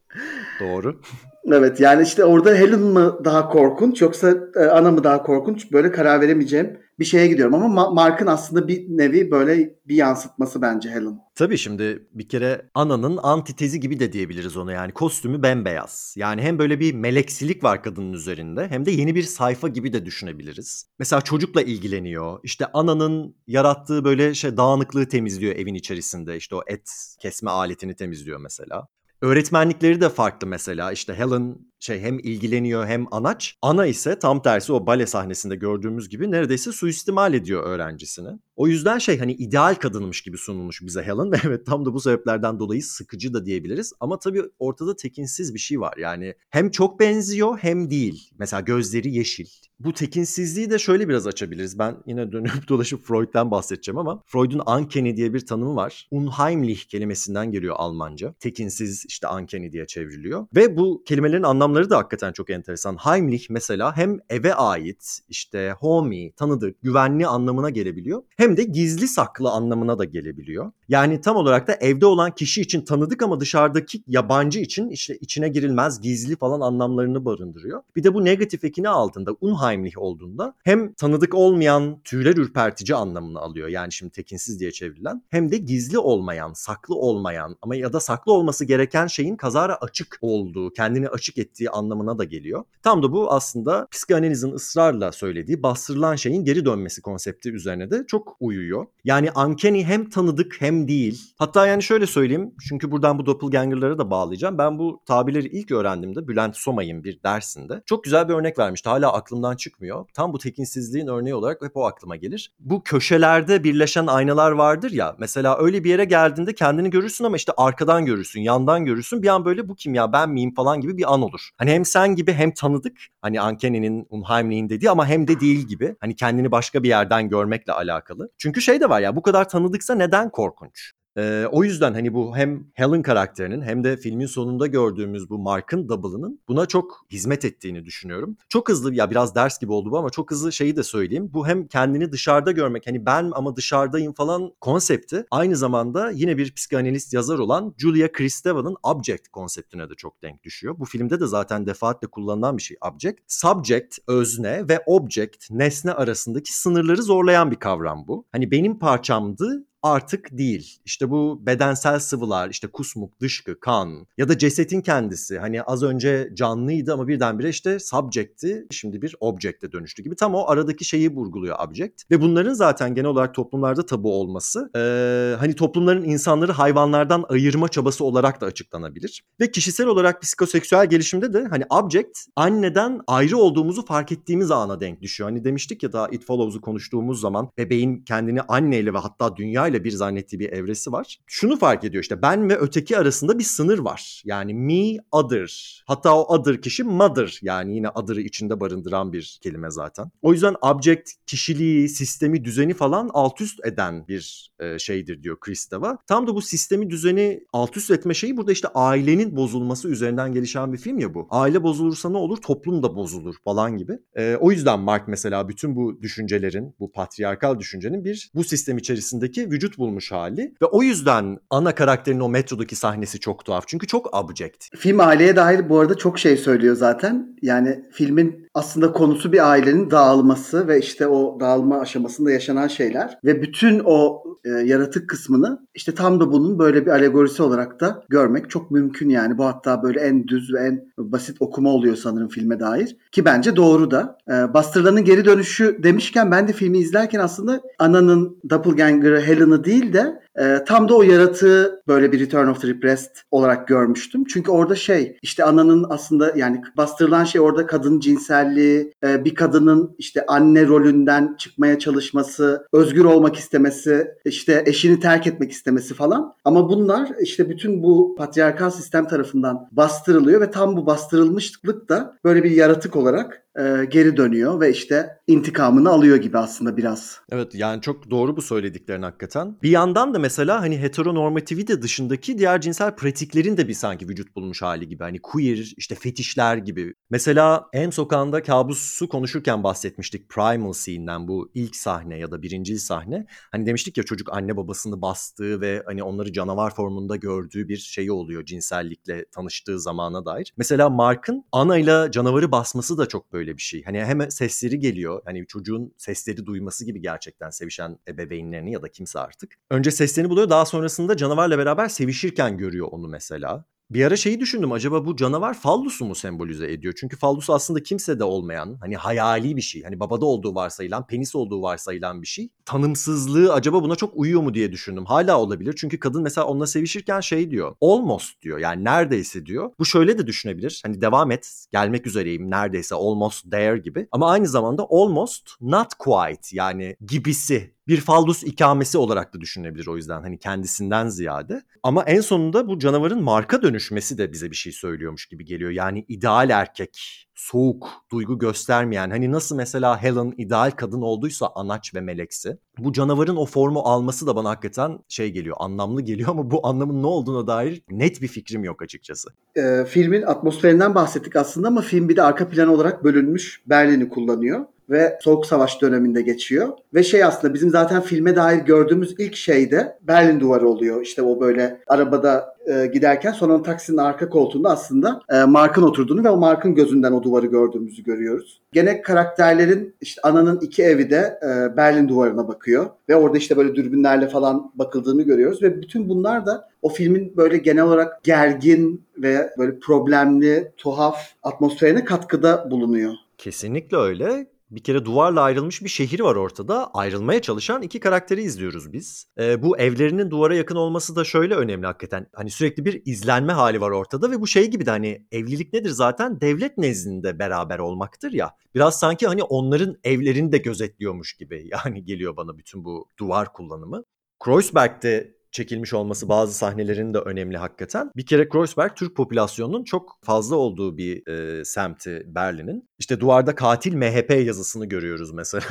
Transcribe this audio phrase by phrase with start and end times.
[0.62, 1.02] Doğru.
[1.46, 5.92] Evet yani işte orada Helen mı daha korkunç yoksa e, Ana mı daha korkunç böyle
[5.92, 7.54] karar veremeyeceğim bir şeye gidiyorum.
[7.54, 11.20] Ama Ma- Mark'ın aslında bir nevi böyle bir yansıtması bence Helen.
[11.36, 16.14] Tabii şimdi bir kere Ana'nın antitezi gibi de diyebiliriz ona yani kostümü bembeyaz.
[16.18, 20.06] Yani hem böyle bir meleksilik var kadının üzerinde hem de yeni bir sayfa gibi de
[20.06, 20.86] düşünebiliriz.
[21.00, 22.40] Mesela çocukla ilgileniyor.
[22.44, 26.38] İşte Ana'nın yarattığı böyle şey dağınıklığı temizliyor evin içerisinde.
[26.38, 26.90] İşte o et
[27.22, 28.88] kesme aletini temizliyor mesela.
[29.22, 30.92] Öğretmenlikleri de farklı mesela.
[30.92, 33.58] İşte Helen şey hem ilgileniyor hem anaç.
[33.62, 38.40] Ana ise tam tersi o bale sahnesinde gördüğümüz gibi neredeyse suistimal ediyor öğrencisini.
[38.56, 41.32] O yüzden şey hani ideal kadınmış gibi sunulmuş bize Helen.
[41.46, 43.94] Evet tam da bu sebeplerden dolayı sıkıcı da diyebiliriz.
[44.00, 45.94] Ama tabii ortada tekinsiz bir şey var.
[45.98, 48.30] Yani hem çok benziyor hem değil.
[48.40, 49.48] Mesela gözleri yeşil.
[49.80, 51.80] Bu tekinsizliği de şöyle biraz açabiliriz.
[51.80, 56.08] Ben yine dönüp dolaşıp Freud'den bahsedeceğim ama Freud'un uncanny diye bir tanımı var.
[56.12, 58.34] Unheimlich kelimesinden geliyor Almanca.
[58.40, 60.48] Tekinsiz işte uncanny diye çevriliyor.
[60.56, 62.98] Ve bu kelimelerin anlamları da hakikaten çok enteresan.
[62.98, 68.24] Heimlich mesela hem eve ait işte homey, tanıdık, güvenli anlamına gelebiliyor.
[68.38, 70.72] Hem de gizli saklı anlamına da gelebiliyor.
[70.90, 75.50] Yani tam olarak da evde olan kişi için tanıdık ama dışarıdaki yabancı için işte içine
[75.50, 77.82] girilmez gizli falan anlamlarını barındırıyor.
[77.96, 83.68] Bir de bu negatif ekini altında unheimlich olduğunda hem tanıdık olmayan tüyler ürpertici anlamını alıyor.
[83.68, 88.34] Yani şimdi tekinsiz diye çevrilen hem de gizli olmayan, saklı olmayan ama ya da saklı
[88.34, 92.64] olması gereken şeyin kazara açık olduğu, kendini açık ettiği anlamına da geliyor.
[92.84, 98.38] Tam da bu aslında psikanalizin ısrarla söylediği bastırılan şeyin geri dönmesi konsepti üzerine de çok
[98.40, 98.86] uyuyor.
[99.04, 101.22] Yani uncanny hem tanıdık hem değil.
[101.38, 104.58] Hatta yani şöyle söyleyeyim çünkü buradan bu doppelganger'lara da bağlayacağım.
[104.58, 108.90] Ben bu tabirleri ilk öğrendiğimde Bülent Somay'ın bir dersinde çok güzel bir örnek vermişti.
[108.90, 110.06] Hala aklımdan çıkmıyor.
[110.14, 112.52] Tam bu tekinsizliğin örneği olarak hep o aklıma gelir.
[112.60, 115.16] Bu köşelerde birleşen aynalar vardır ya.
[115.20, 118.91] Mesela öyle bir yere geldiğinde kendini görürsün ama işte arkadan görürsün, yandan görürsün.
[118.98, 121.50] Bir an böyle bu kim ya ben miyim falan gibi bir an olur.
[121.58, 122.98] Hani hem sen gibi hem tanıdık.
[123.22, 125.96] Hani Uncanny'nin, Unheimlich'in dediği ama hem de değil gibi.
[126.00, 128.30] Hani kendini başka bir yerden görmekle alakalı.
[128.38, 130.94] Çünkü şey de var ya bu kadar tanıdıksa neden korkunç?
[131.18, 135.90] Ee, o yüzden hani bu hem Helen karakterinin hem de filmin sonunda gördüğümüz bu Mark'ın
[135.90, 138.38] double'ının buna çok hizmet ettiğini düşünüyorum.
[138.50, 141.30] Çok hızlı ya biraz ders gibi oldu bu ama çok hızlı şeyi de söyleyeyim.
[141.34, 146.54] Bu hem kendini dışarıda görmek hani ben ama dışarıdayım falan konsepti aynı zamanda yine bir
[146.54, 150.80] psikanalist yazar olan Julia Kristeva'nın object konseptine de çok denk düşüyor.
[150.80, 153.20] Bu filmde de zaten defaatle kullanılan bir şey object.
[153.28, 158.26] Subject özne ve object nesne arasındaki sınırları zorlayan bir kavram bu.
[158.32, 160.80] Hani benim parçamdı artık değil.
[160.86, 165.40] İşte bu bedensel sıvılar, işte kusmuk, dışkı, kan ya da cesetin kendisi.
[165.40, 170.16] Hani az önce canlıydı ama birdenbire işte subject'i şimdi bir object'e dönüştü gibi.
[170.16, 172.12] Tam o aradaki şeyi vurguluyor object.
[172.12, 178.06] Ve bunların zaten genel olarak toplumlarda tabu olması ee, hani toplumların insanları hayvanlardan ayırma çabası
[178.06, 179.24] olarak da açıklanabilir.
[179.40, 185.02] Ve kişisel olarak psikoseksüel gelişimde de hani object anneden ayrı olduğumuzu fark ettiğimiz ana denk
[185.02, 185.30] düşüyor.
[185.30, 189.84] Hani demiştik ya da It Follows'u konuştuğumuz zaman bebeğin kendini anneyle ve hatta dünya ile
[189.84, 191.20] bir zannettiği bir evresi var.
[191.28, 194.22] Şunu fark ediyor işte ben ve öteki arasında bir sınır var.
[194.26, 195.82] Yani me, other.
[195.88, 200.12] Hatta o other kişi mother yani yine other'ı içinde barındıran bir kelime zaten.
[200.22, 205.98] O yüzden object kişiliği, sistemi, düzeni falan alt üst eden bir e, şeydir diyor Kristeva.
[206.08, 210.74] Tam da bu sistemi, düzeni alt üst etme şeyi burada işte ailenin bozulması üzerinden gelişen
[210.74, 211.28] bir film ya bu.
[211.30, 212.38] Aile bozulursa ne olur?
[212.38, 214.00] Toplum da bozulur falan gibi.
[214.16, 219.52] E, o yüzden Mark mesela bütün bu düşüncelerin, bu patriarkal düşüncenin bir bu sistem içerisindeki
[219.62, 223.68] vücut bulmuş hali ve o yüzden ana karakterin o metrodaki sahnesi çok tuhaf.
[223.68, 224.78] Çünkü çok object.
[224.78, 227.36] Film aileye dair bu arada çok şey söylüyor zaten.
[227.42, 233.42] Yani filmin aslında konusu bir ailenin dağılması ve işte o dağılma aşamasında yaşanan şeyler ve
[233.42, 238.50] bütün o e, yaratık kısmını işte tam da bunun böyle bir alegorisi olarak da görmek
[238.50, 239.38] çok mümkün yani.
[239.38, 242.98] Bu hatta böyle en düz ve en basit okuma oluyor sanırım filme dair.
[243.12, 244.18] Ki bence doğru da.
[244.28, 250.22] E, Bastırlan'ın geri dönüşü demişken ben de filmi izlerken aslında ananın doppelganger'ı Helen'ı değil de
[250.40, 254.26] e, tam da o yaratığı böyle bir Return of the Repressed olarak görmüştüm.
[254.26, 259.96] Çünkü orada şey işte ananın aslında yani bastırılan şey orada kadın cinselliği, e, bir kadının
[259.98, 266.34] işte anne rolünden çıkmaya çalışması, özgür olmak istemesi, işte eşini terk etmek istemesi falan.
[266.46, 272.44] Ama bunlar işte bütün bu patriarkal sistem tarafından bastırılıyor ve tam bu bastırılmışlık da böyle
[272.44, 277.20] bir yaratık olarak e, geri dönüyor ve işte intikamını alıyor gibi aslında biraz.
[277.32, 279.56] Evet yani çok doğru bu söylediklerin hakikaten.
[279.64, 284.62] Bir yandan da mesela hani heteronormativite dışındaki diğer cinsel pratiklerin de bir sanki vücut bulmuş
[284.62, 285.04] hali gibi.
[285.04, 286.94] Hani queer, işte fetişler gibi.
[287.10, 293.26] Mesela En Sokağında Kabusu konuşurken bahsetmiştik Primal Scene'den bu ilk sahne ya da birinci sahne.
[293.52, 298.12] Hani demiştik ya çocuk anne babasını bastığı ve hani onları canavar formunda gördüğü bir şeyi
[298.12, 300.54] oluyor cinsellikle tanıştığı zamana dair.
[300.58, 303.84] Mesela Mark'ın Ana ile canavarı basması da çok böyle bir şey.
[303.84, 305.22] Hani hemen sesleri geliyor.
[305.26, 309.56] Hani çocuğun sesleri duyması gibi gerçekten sevişen ebeveynlerini ya da kimse artık.
[309.70, 313.66] Önce seslerini buluyor daha sonrasında canavarla beraber sevişirken görüyor onu mesela.
[313.90, 316.94] Bir ara şeyi düşündüm acaba bu canavar fallusu mu sembolize ediyor?
[317.00, 319.84] Çünkü fallus aslında kimsede olmayan hani hayali bir şey.
[319.84, 322.50] Hani babada olduğu varsayılan, penis olduğu varsayılan bir şey.
[322.66, 325.06] Tanımsızlığı acaba buna çok uyuyor mu diye düşündüm.
[325.06, 325.76] Hala olabilir.
[325.78, 327.76] Çünkü kadın mesela onunla sevişirken şey diyor.
[327.82, 328.60] Almost diyor.
[328.60, 329.72] Yani neredeyse diyor.
[329.80, 330.82] Bu şöyle de düşünebilir.
[330.86, 331.66] Hani devam et.
[331.72, 332.52] Gelmek üzereyim.
[332.52, 334.08] Neredeyse almost there gibi.
[334.12, 339.96] Ama aynı zamanda almost not quite yani gibisi bir fallus ikamesi olarak da düşünülebilir o
[339.96, 341.62] yüzden hani kendisinden ziyade.
[341.84, 345.72] Ama en sonunda bu canavarın marka dönüşmesi de bize bir şey söylüyormuş gibi geliyor.
[345.72, 352.02] Yani ideal erkek, soğuk, duygu göstermeyen hani nasıl mesela Helen ideal kadın olduysa anaç ve
[352.02, 352.58] meleksi.
[352.78, 357.04] Bu canavarın o formu alması da bana hakikaten şey geliyor, anlamlı geliyor ama bu anlamın
[357.04, 359.30] ne olduğuna dair net bir fikrim yok açıkçası.
[359.56, 364.66] Ee, filmin atmosferinden bahsettik aslında ama film bir de arka plan olarak bölünmüş Berlin'i kullanıyor
[364.92, 366.70] ve Soğuk Savaş döneminde geçiyor.
[366.94, 371.02] Ve şey aslında bizim zaten filme dair gördüğümüz ilk şey de Berlin Duvarı oluyor.
[371.02, 376.30] İşte o böyle arabada e, giderken sonra taksinin arka koltuğunda aslında e, Mark'ın oturduğunu ve
[376.30, 378.62] o Mark'ın gözünden o duvarı gördüğümüzü görüyoruz.
[378.74, 383.76] Gene karakterlerin işte ananın iki evi de e, Berlin Duvarı'na bakıyor ve orada işte böyle
[383.76, 389.50] dürbünlerle falan bakıldığını görüyoruz ve bütün bunlar da o filmin böyle genel olarak gergin ve
[389.58, 393.14] böyle problemli, tuhaf atmosferine katkıda bulunuyor.
[393.38, 396.92] Kesinlikle öyle bir kere duvarla ayrılmış bir şehir var ortada.
[396.94, 399.26] Ayrılmaya çalışan iki karakteri izliyoruz biz.
[399.40, 402.28] E, bu evlerinin duvara yakın olması da şöyle önemli hakikaten.
[402.34, 405.90] Hani sürekli bir izlenme hali var ortada ve bu şey gibi de hani evlilik nedir
[405.90, 406.42] zaten?
[406.42, 408.56] Devlet nezdinde beraber olmaktır ya.
[408.76, 414.04] Biraz sanki hani onların evlerini de gözetliyormuş gibi yani geliyor bana bütün bu duvar kullanımı.
[414.40, 418.12] Kreuzberg'de çekilmiş olması bazı sahnelerin de önemli hakikaten.
[418.16, 422.90] Bir kere Kreuzberg Türk popülasyonunun çok fazla olduğu bir e, semti Berlin'in.
[423.02, 425.66] İşte duvarda katil MHP yazısını görüyoruz mesela.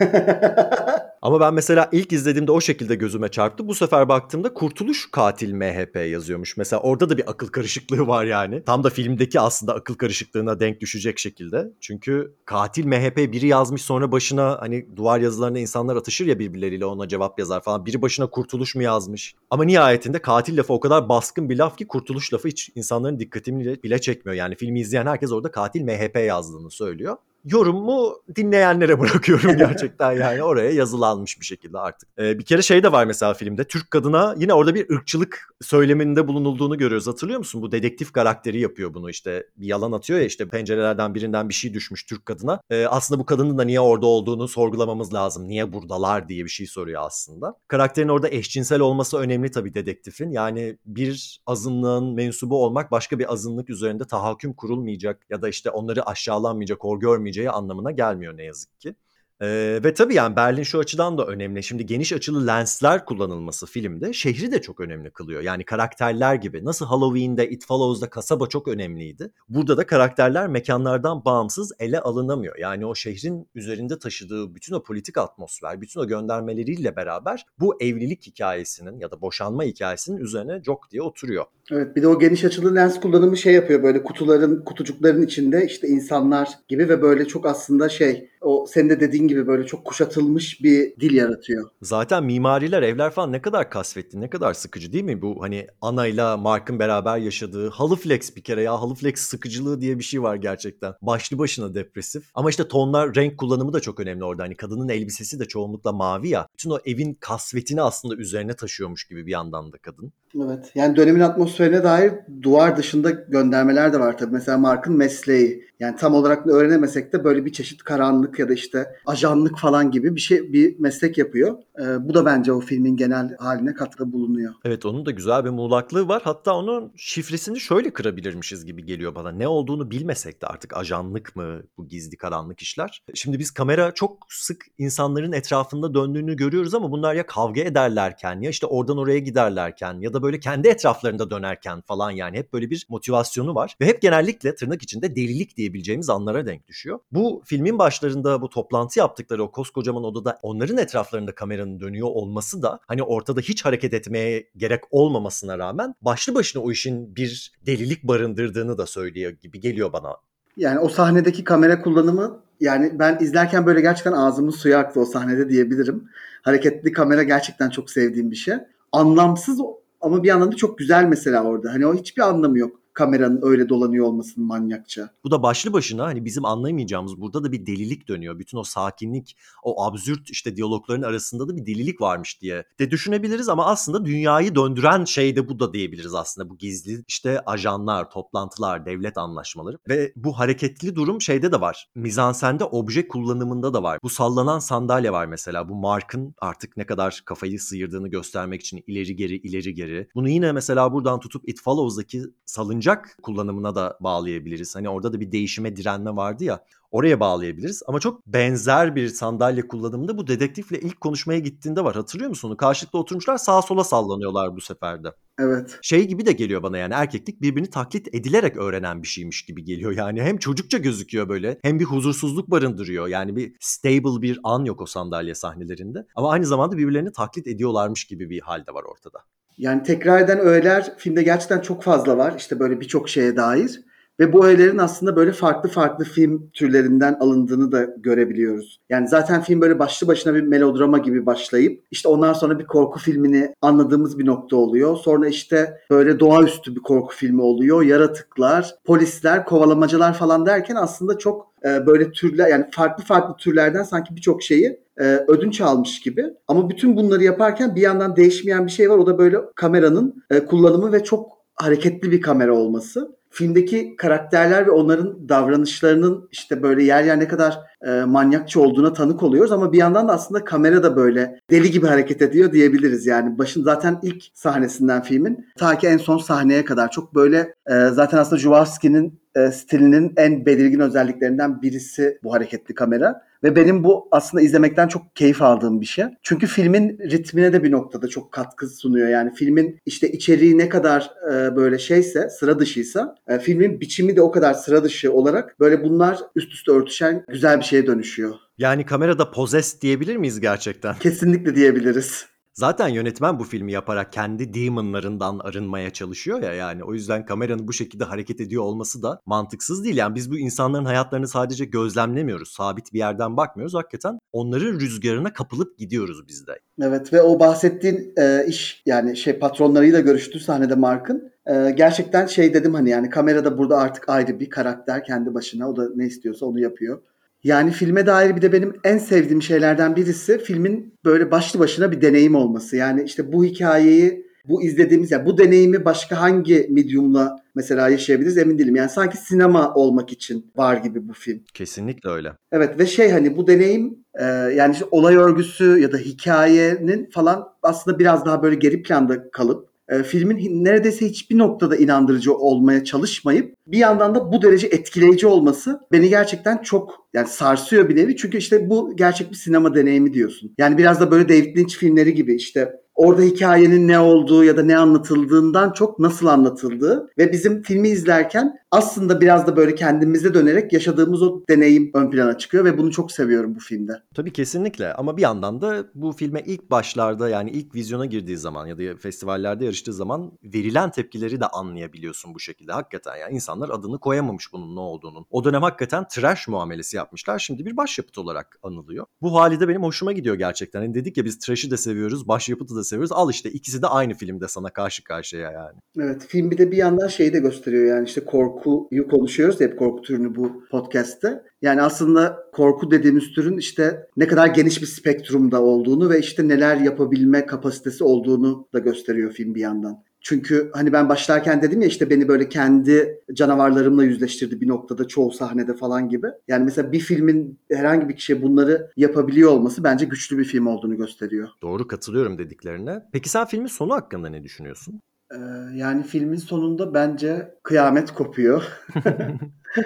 [1.22, 3.68] Ama ben mesela ilk izlediğimde o şekilde gözüme çarptı.
[3.68, 6.56] Bu sefer baktığımda Kurtuluş Katil MHP yazıyormuş.
[6.56, 8.64] Mesela orada da bir akıl karışıklığı var yani.
[8.64, 11.72] Tam da filmdeki aslında akıl karışıklığına denk düşecek şekilde.
[11.80, 17.08] Çünkü Katil MHP biri yazmış sonra başına hani duvar yazılarına insanlar atışır ya birbirleriyle ona
[17.08, 17.86] cevap yazar falan.
[17.86, 19.34] Biri başına Kurtuluş mu yazmış?
[19.50, 23.82] Ama nihayetinde katil lafı o kadar baskın bir laf ki Kurtuluş lafı hiç insanların dikkatini
[23.82, 24.36] bile çekmiyor.
[24.36, 30.70] Yani filmi izleyen herkes orada Katil MHP yazdığını söylüyor yorumumu dinleyenlere bırakıyorum gerçekten yani oraya
[30.70, 32.08] yazılanmış bir şekilde artık.
[32.18, 36.28] Ee, bir kere şey de var mesela filmde Türk kadına yine orada bir ırkçılık söyleminde
[36.28, 37.06] bulunulduğunu görüyoruz.
[37.06, 37.62] Hatırlıyor musun?
[37.62, 41.74] Bu dedektif karakteri yapıyor bunu işte bir yalan atıyor ya işte pencerelerden birinden bir şey
[41.74, 42.60] düşmüş Türk kadına.
[42.70, 45.48] Ee, aslında bu kadının da niye orada olduğunu sorgulamamız lazım.
[45.48, 47.54] Niye buradalar diye bir şey soruyor aslında.
[47.68, 50.30] Karakterin orada eşcinsel olması önemli tabii dedektifin.
[50.30, 56.06] Yani bir azınlığın mensubu olmak başka bir azınlık üzerinde tahakküm kurulmayacak ya da işte onları
[56.06, 58.94] aşağılanmayacak, hor görmeyecek olabileceği anlamına gelmiyor ne yazık ki.
[59.42, 61.62] Ee, ve tabii yani Berlin şu açıdan da önemli.
[61.62, 65.42] Şimdi geniş açılı lensler kullanılması filmde şehri de çok önemli kılıyor.
[65.42, 69.32] Yani karakterler gibi nasıl Halloween'de, It Follows'da kasaba çok önemliydi.
[69.48, 72.58] Burada da karakterler mekanlardan bağımsız ele alınamıyor.
[72.58, 78.26] Yani o şehrin üzerinde taşıdığı bütün o politik atmosfer, bütün o göndermeleriyle beraber bu evlilik
[78.26, 81.44] hikayesinin ya da boşanma hikayesinin üzerine çok diye oturuyor.
[81.72, 85.88] Evet bir de o geniş açılı lens kullanımı şey yapıyor böyle kutuların kutucukların içinde işte
[85.88, 90.62] insanlar gibi ve böyle çok aslında şey o senin de dediğin gibi böyle çok kuşatılmış
[90.62, 91.70] bir dil yaratıyor.
[91.82, 95.22] Zaten mimariler, evler falan ne kadar kasvetli, ne kadar sıkıcı değil mi?
[95.22, 98.80] Bu hani Ana'yla Mark'ın beraber yaşadığı Halıflex bir kere ya.
[98.80, 100.94] Halıflex sıkıcılığı diye bir şey var gerçekten.
[101.02, 102.30] Başlı başına depresif.
[102.34, 104.42] Ama işte tonlar, renk kullanımı da çok önemli orada.
[104.42, 106.46] Hani kadının elbisesi de çoğunlukla mavi ya.
[106.52, 110.12] Bütün o evin kasvetini aslında üzerine taşıyormuş gibi bir yandan da kadın.
[110.44, 110.72] Evet.
[110.74, 112.12] Yani dönemin atmosferine dair
[112.42, 114.32] duvar dışında göndermeler de var tabii.
[114.32, 115.66] Mesela Mark'ın mesleği.
[115.80, 120.14] Yani tam olarak öğrenemesek de böyle bir çeşit karanlık ya da işte ajanlık falan gibi
[120.14, 121.58] bir şey bir meslek yapıyor.
[121.80, 124.54] Ee, bu da bence o filmin genel haline katkıda bulunuyor.
[124.64, 126.22] Evet onun da güzel bir muğlaklığı var.
[126.24, 129.32] Hatta onun şifresini şöyle kırabilirmişiz gibi geliyor bana.
[129.32, 133.02] Ne olduğunu bilmesek de artık ajanlık mı bu gizli karanlık işler.
[133.14, 138.50] Şimdi biz kamera çok sık insanların etrafında döndüğünü görüyoruz ama bunlar ya kavga ederlerken ya
[138.50, 142.86] işte oradan oraya giderlerken ya da böyle kendi etraflarında dönerken falan yani hep böyle bir
[142.88, 143.76] motivasyonu var.
[143.80, 146.98] Ve hep genellikle tırnak içinde delilik diyebileceğimiz anlara denk düşüyor.
[147.12, 152.80] Bu filmin başlarında bu toplantı yaptıkları o koskocaman odada onların etraflarında kameranın dönüyor olması da
[152.86, 158.78] hani ortada hiç hareket etmeye gerek olmamasına rağmen başlı başına o işin bir delilik barındırdığını
[158.78, 160.16] da söylüyor gibi geliyor bana.
[160.56, 165.48] Yani o sahnedeki kamera kullanımı yani ben izlerken böyle gerçekten ağzımın suyu aktı o sahnede
[165.48, 166.08] diyebilirim.
[166.42, 168.54] Hareketli kamera gerçekten çok sevdiğim bir şey.
[168.92, 169.60] Anlamsız
[170.06, 171.72] ama bir yandan da çok güzel mesela orada.
[171.72, 175.10] Hani o hiçbir anlamı yok kameranın öyle dolanıyor olmasının manyakça.
[175.24, 178.38] Bu da başlı başına hani bizim anlayamayacağımız burada da bir delilik dönüyor.
[178.38, 183.48] Bütün o sakinlik, o absürt işte diyalogların arasında da bir delilik varmış diye de düşünebiliriz
[183.48, 186.50] ama aslında dünyayı döndüren şey de bu da diyebiliriz aslında.
[186.50, 191.88] Bu gizli işte ajanlar, toplantılar, devlet anlaşmaları ve bu hareketli durum şeyde de var.
[191.94, 193.98] Mizansende obje kullanımında da var.
[194.02, 195.68] Bu sallanan sandalye var mesela.
[195.68, 200.08] Bu Mark'ın artık ne kadar kafayı sıyırdığını göstermek için ileri geri ileri geri.
[200.14, 204.76] Bunu yine mesela buradan tutup It Follows'daki salınca salıncak kullanımına da bağlayabiliriz.
[204.76, 206.64] Hani orada da bir değişime direnme vardı ya.
[206.90, 207.82] Oraya bağlayabiliriz.
[207.86, 211.96] Ama çok benzer bir sandalye kullanımında bu dedektifle ilk konuşmaya gittiğinde var.
[211.96, 212.56] Hatırlıyor musun?
[212.56, 215.08] Karşılıklı oturmuşlar sağa sola sallanıyorlar bu seferde.
[215.38, 215.78] Evet.
[215.82, 219.92] Şey gibi de geliyor bana yani erkeklik birbirini taklit edilerek öğrenen bir şeymiş gibi geliyor.
[219.96, 223.08] Yani hem çocukça gözüküyor böyle hem bir huzursuzluk barındırıyor.
[223.08, 226.06] Yani bir stable bir an yok o sandalye sahnelerinde.
[226.16, 229.18] Ama aynı zamanda birbirlerini taklit ediyorlarmış gibi bir halde var ortada.
[229.58, 232.34] Yani tekrar eden öğeler filmde gerçekten çok fazla var.
[232.38, 233.80] İşte böyle birçok şeye dair.
[234.20, 238.80] Ve bu öğelerin aslında böyle farklı farklı film türlerinden alındığını da görebiliyoruz.
[238.88, 242.98] Yani zaten film böyle başlı başına bir melodrama gibi başlayıp işte ondan sonra bir korku
[242.98, 244.96] filmini anladığımız bir nokta oluyor.
[244.96, 247.82] Sonra işte böyle doğaüstü bir korku filmi oluyor.
[247.82, 254.16] Yaratıklar, polisler, kovalamacalar falan derken aslında çok e, böyle türler yani farklı farklı türlerden sanki
[254.16, 256.24] birçok şeyi e, ödünç almış gibi.
[256.48, 258.98] Ama bütün bunları yaparken bir yandan değişmeyen bir şey var.
[258.98, 264.70] O da böyle kameranın e, kullanımı ve çok hareketli bir kamera olması filmdeki karakterler ve
[264.70, 269.78] onların davranışlarının işte böyle yer yer ne kadar e, manyakça olduğuna tanık oluyoruz ama bir
[269.78, 273.06] yandan da aslında kamera da böyle deli gibi hareket ediyor diyebiliriz.
[273.06, 277.88] Yani başın zaten ilk sahnesinden filmin ta ki en son sahneye kadar çok böyle e,
[277.92, 283.22] zaten aslında Juvavski'nin e, stilinin en belirgin özelliklerinden birisi bu hareketli kamera.
[283.44, 286.04] Ve benim bu aslında izlemekten çok keyif aldığım bir şey.
[286.22, 289.08] Çünkü filmin ritmine de bir noktada çok katkı sunuyor.
[289.08, 294.22] Yani filmin işte içeriği ne kadar e, böyle şeyse, sıra dışıysa, e, filmin biçimi de
[294.22, 298.34] o kadar sıra dışı olarak böyle bunlar üst üste örtüşen güzel bir şeye dönüşüyor.
[298.58, 300.94] Yani kamerada pozes diyebilir miyiz gerçekten?
[300.94, 302.26] Kesinlikle diyebiliriz.
[302.58, 306.84] Zaten yönetmen bu filmi yaparak kendi demonlarından arınmaya çalışıyor ya yani.
[306.84, 309.96] O yüzden kameranın bu şekilde hareket ediyor olması da mantıksız değil.
[309.96, 312.48] Yani biz bu insanların hayatlarını sadece gözlemlemiyoruz.
[312.52, 313.74] Sabit bir yerden bakmıyoruz.
[313.74, 316.52] Hakikaten onların rüzgarına kapılıp gidiyoruz biz de.
[316.82, 322.54] Evet ve o bahsettiğin e, iş yani şey patronlarıyla görüştüğü sahnede Mark'ın e, gerçekten şey
[322.54, 325.70] dedim hani yani kamerada burada artık ayrı bir karakter kendi başına.
[325.70, 327.02] O da ne istiyorsa onu yapıyor.
[327.44, 332.00] Yani filme dair bir de benim en sevdiğim şeylerden birisi filmin böyle başlı başına bir
[332.00, 332.76] deneyim olması.
[332.76, 338.58] Yani işte bu hikayeyi bu izlediğimiz yani bu deneyimi başka hangi medyumla mesela yaşayabiliriz emin
[338.58, 338.76] değilim.
[338.76, 341.42] Yani sanki sinema olmak için var gibi bu film.
[341.54, 342.32] Kesinlikle öyle.
[342.52, 347.48] Evet ve şey hani bu deneyim e, yani işte olay örgüsü ya da hikayenin falan
[347.62, 353.54] aslında biraz daha böyle geri planda kalıp e, filmin neredeyse hiçbir noktada inandırıcı olmaya çalışmayıp
[353.66, 358.38] bir yandan da bu derece etkileyici olması beni gerçekten çok Yani sarsıyor bir nevi çünkü
[358.38, 360.54] işte bu gerçek bir sinema deneyimi diyorsun.
[360.58, 364.62] Yani biraz da böyle David Lynch filmleri gibi işte orada hikayenin ne olduğu ya da
[364.62, 370.72] ne anlatıldığından çok nasıl anlatıldığı ve bizim filmi izlerken aslında biraz da böyle kendimize dönerek
[370.72, 373.92] yaşadığımız o deneyim ön plana çıkıyor ve bunu çok seviyorum bu filmde.
[374.14, 378.66] Tabii kesinlikle ama bir yandan da bu filme ilk başlarda yani ilk vizyona girdiği zaman
[378.66, 382.72] ya da festivallerde yarıştığı zaman verilen tepkileri de anlayabiliyorsun bu şekilde.
[382.72, 385.26] Hakikaten yani insanlar adını koyamamış bunun ne olduğunun.
[385.30, 387.38] O dönem hakikaten trash muamelesi yapmışlar.
[387.38, 389.06] Şimdi bir başyapıt olarak anılıyor.
[389.22, 390.80] Bu hali de benim hoşuma gidiyor gerçekten.
[390.80, 393.12] Hani dedik ya biz trash'i de seviyoruz, başyapıtı da seviyoruz.
[393.12, 395.78] Al işte ikisi de aynı filmde sana karşı karşıya yani.
[395.98, 400.02] Evet film bir de bir yandan şeyi de gösteriyor yani işte korkuyu konuşuyoruz hep korku
[400.02, 401.42] türünü bu podcast'te.
[401.62, 406.76] Yani aslında korku dediğimiz türün işte ne kadar geniş bir spektrumda olduğunu ve işte neler
[406.76, 410.02] yapabilme kapasitesi olduğunu da gösteriyor film bir yandan.
[410.28, 415.30] Çünkü hani ben başlarken dedim ya işte beni böyle kendi canavarlarımla yüzleştirdi bir noktada çoğu
[415.30, 416.26] sahnede falan gibi.
[416.48, 420.96] Yani mesela bir filmin herhangi bir kişiye bunları yapabiliyor olması bence güçlü bir film olduğunu
[420.96, 421.48] gösteriyor.
[421.62, 423.02] Doğru katılıyorum dediklerine.
[423.12, 425.00] Peki sen filmin sonu hakkında ne düşünüyorsun?
[425.32, 425.36] Ee,
[425.74, 428.62] yani filmin sonunda bence kıyamet kopuyor.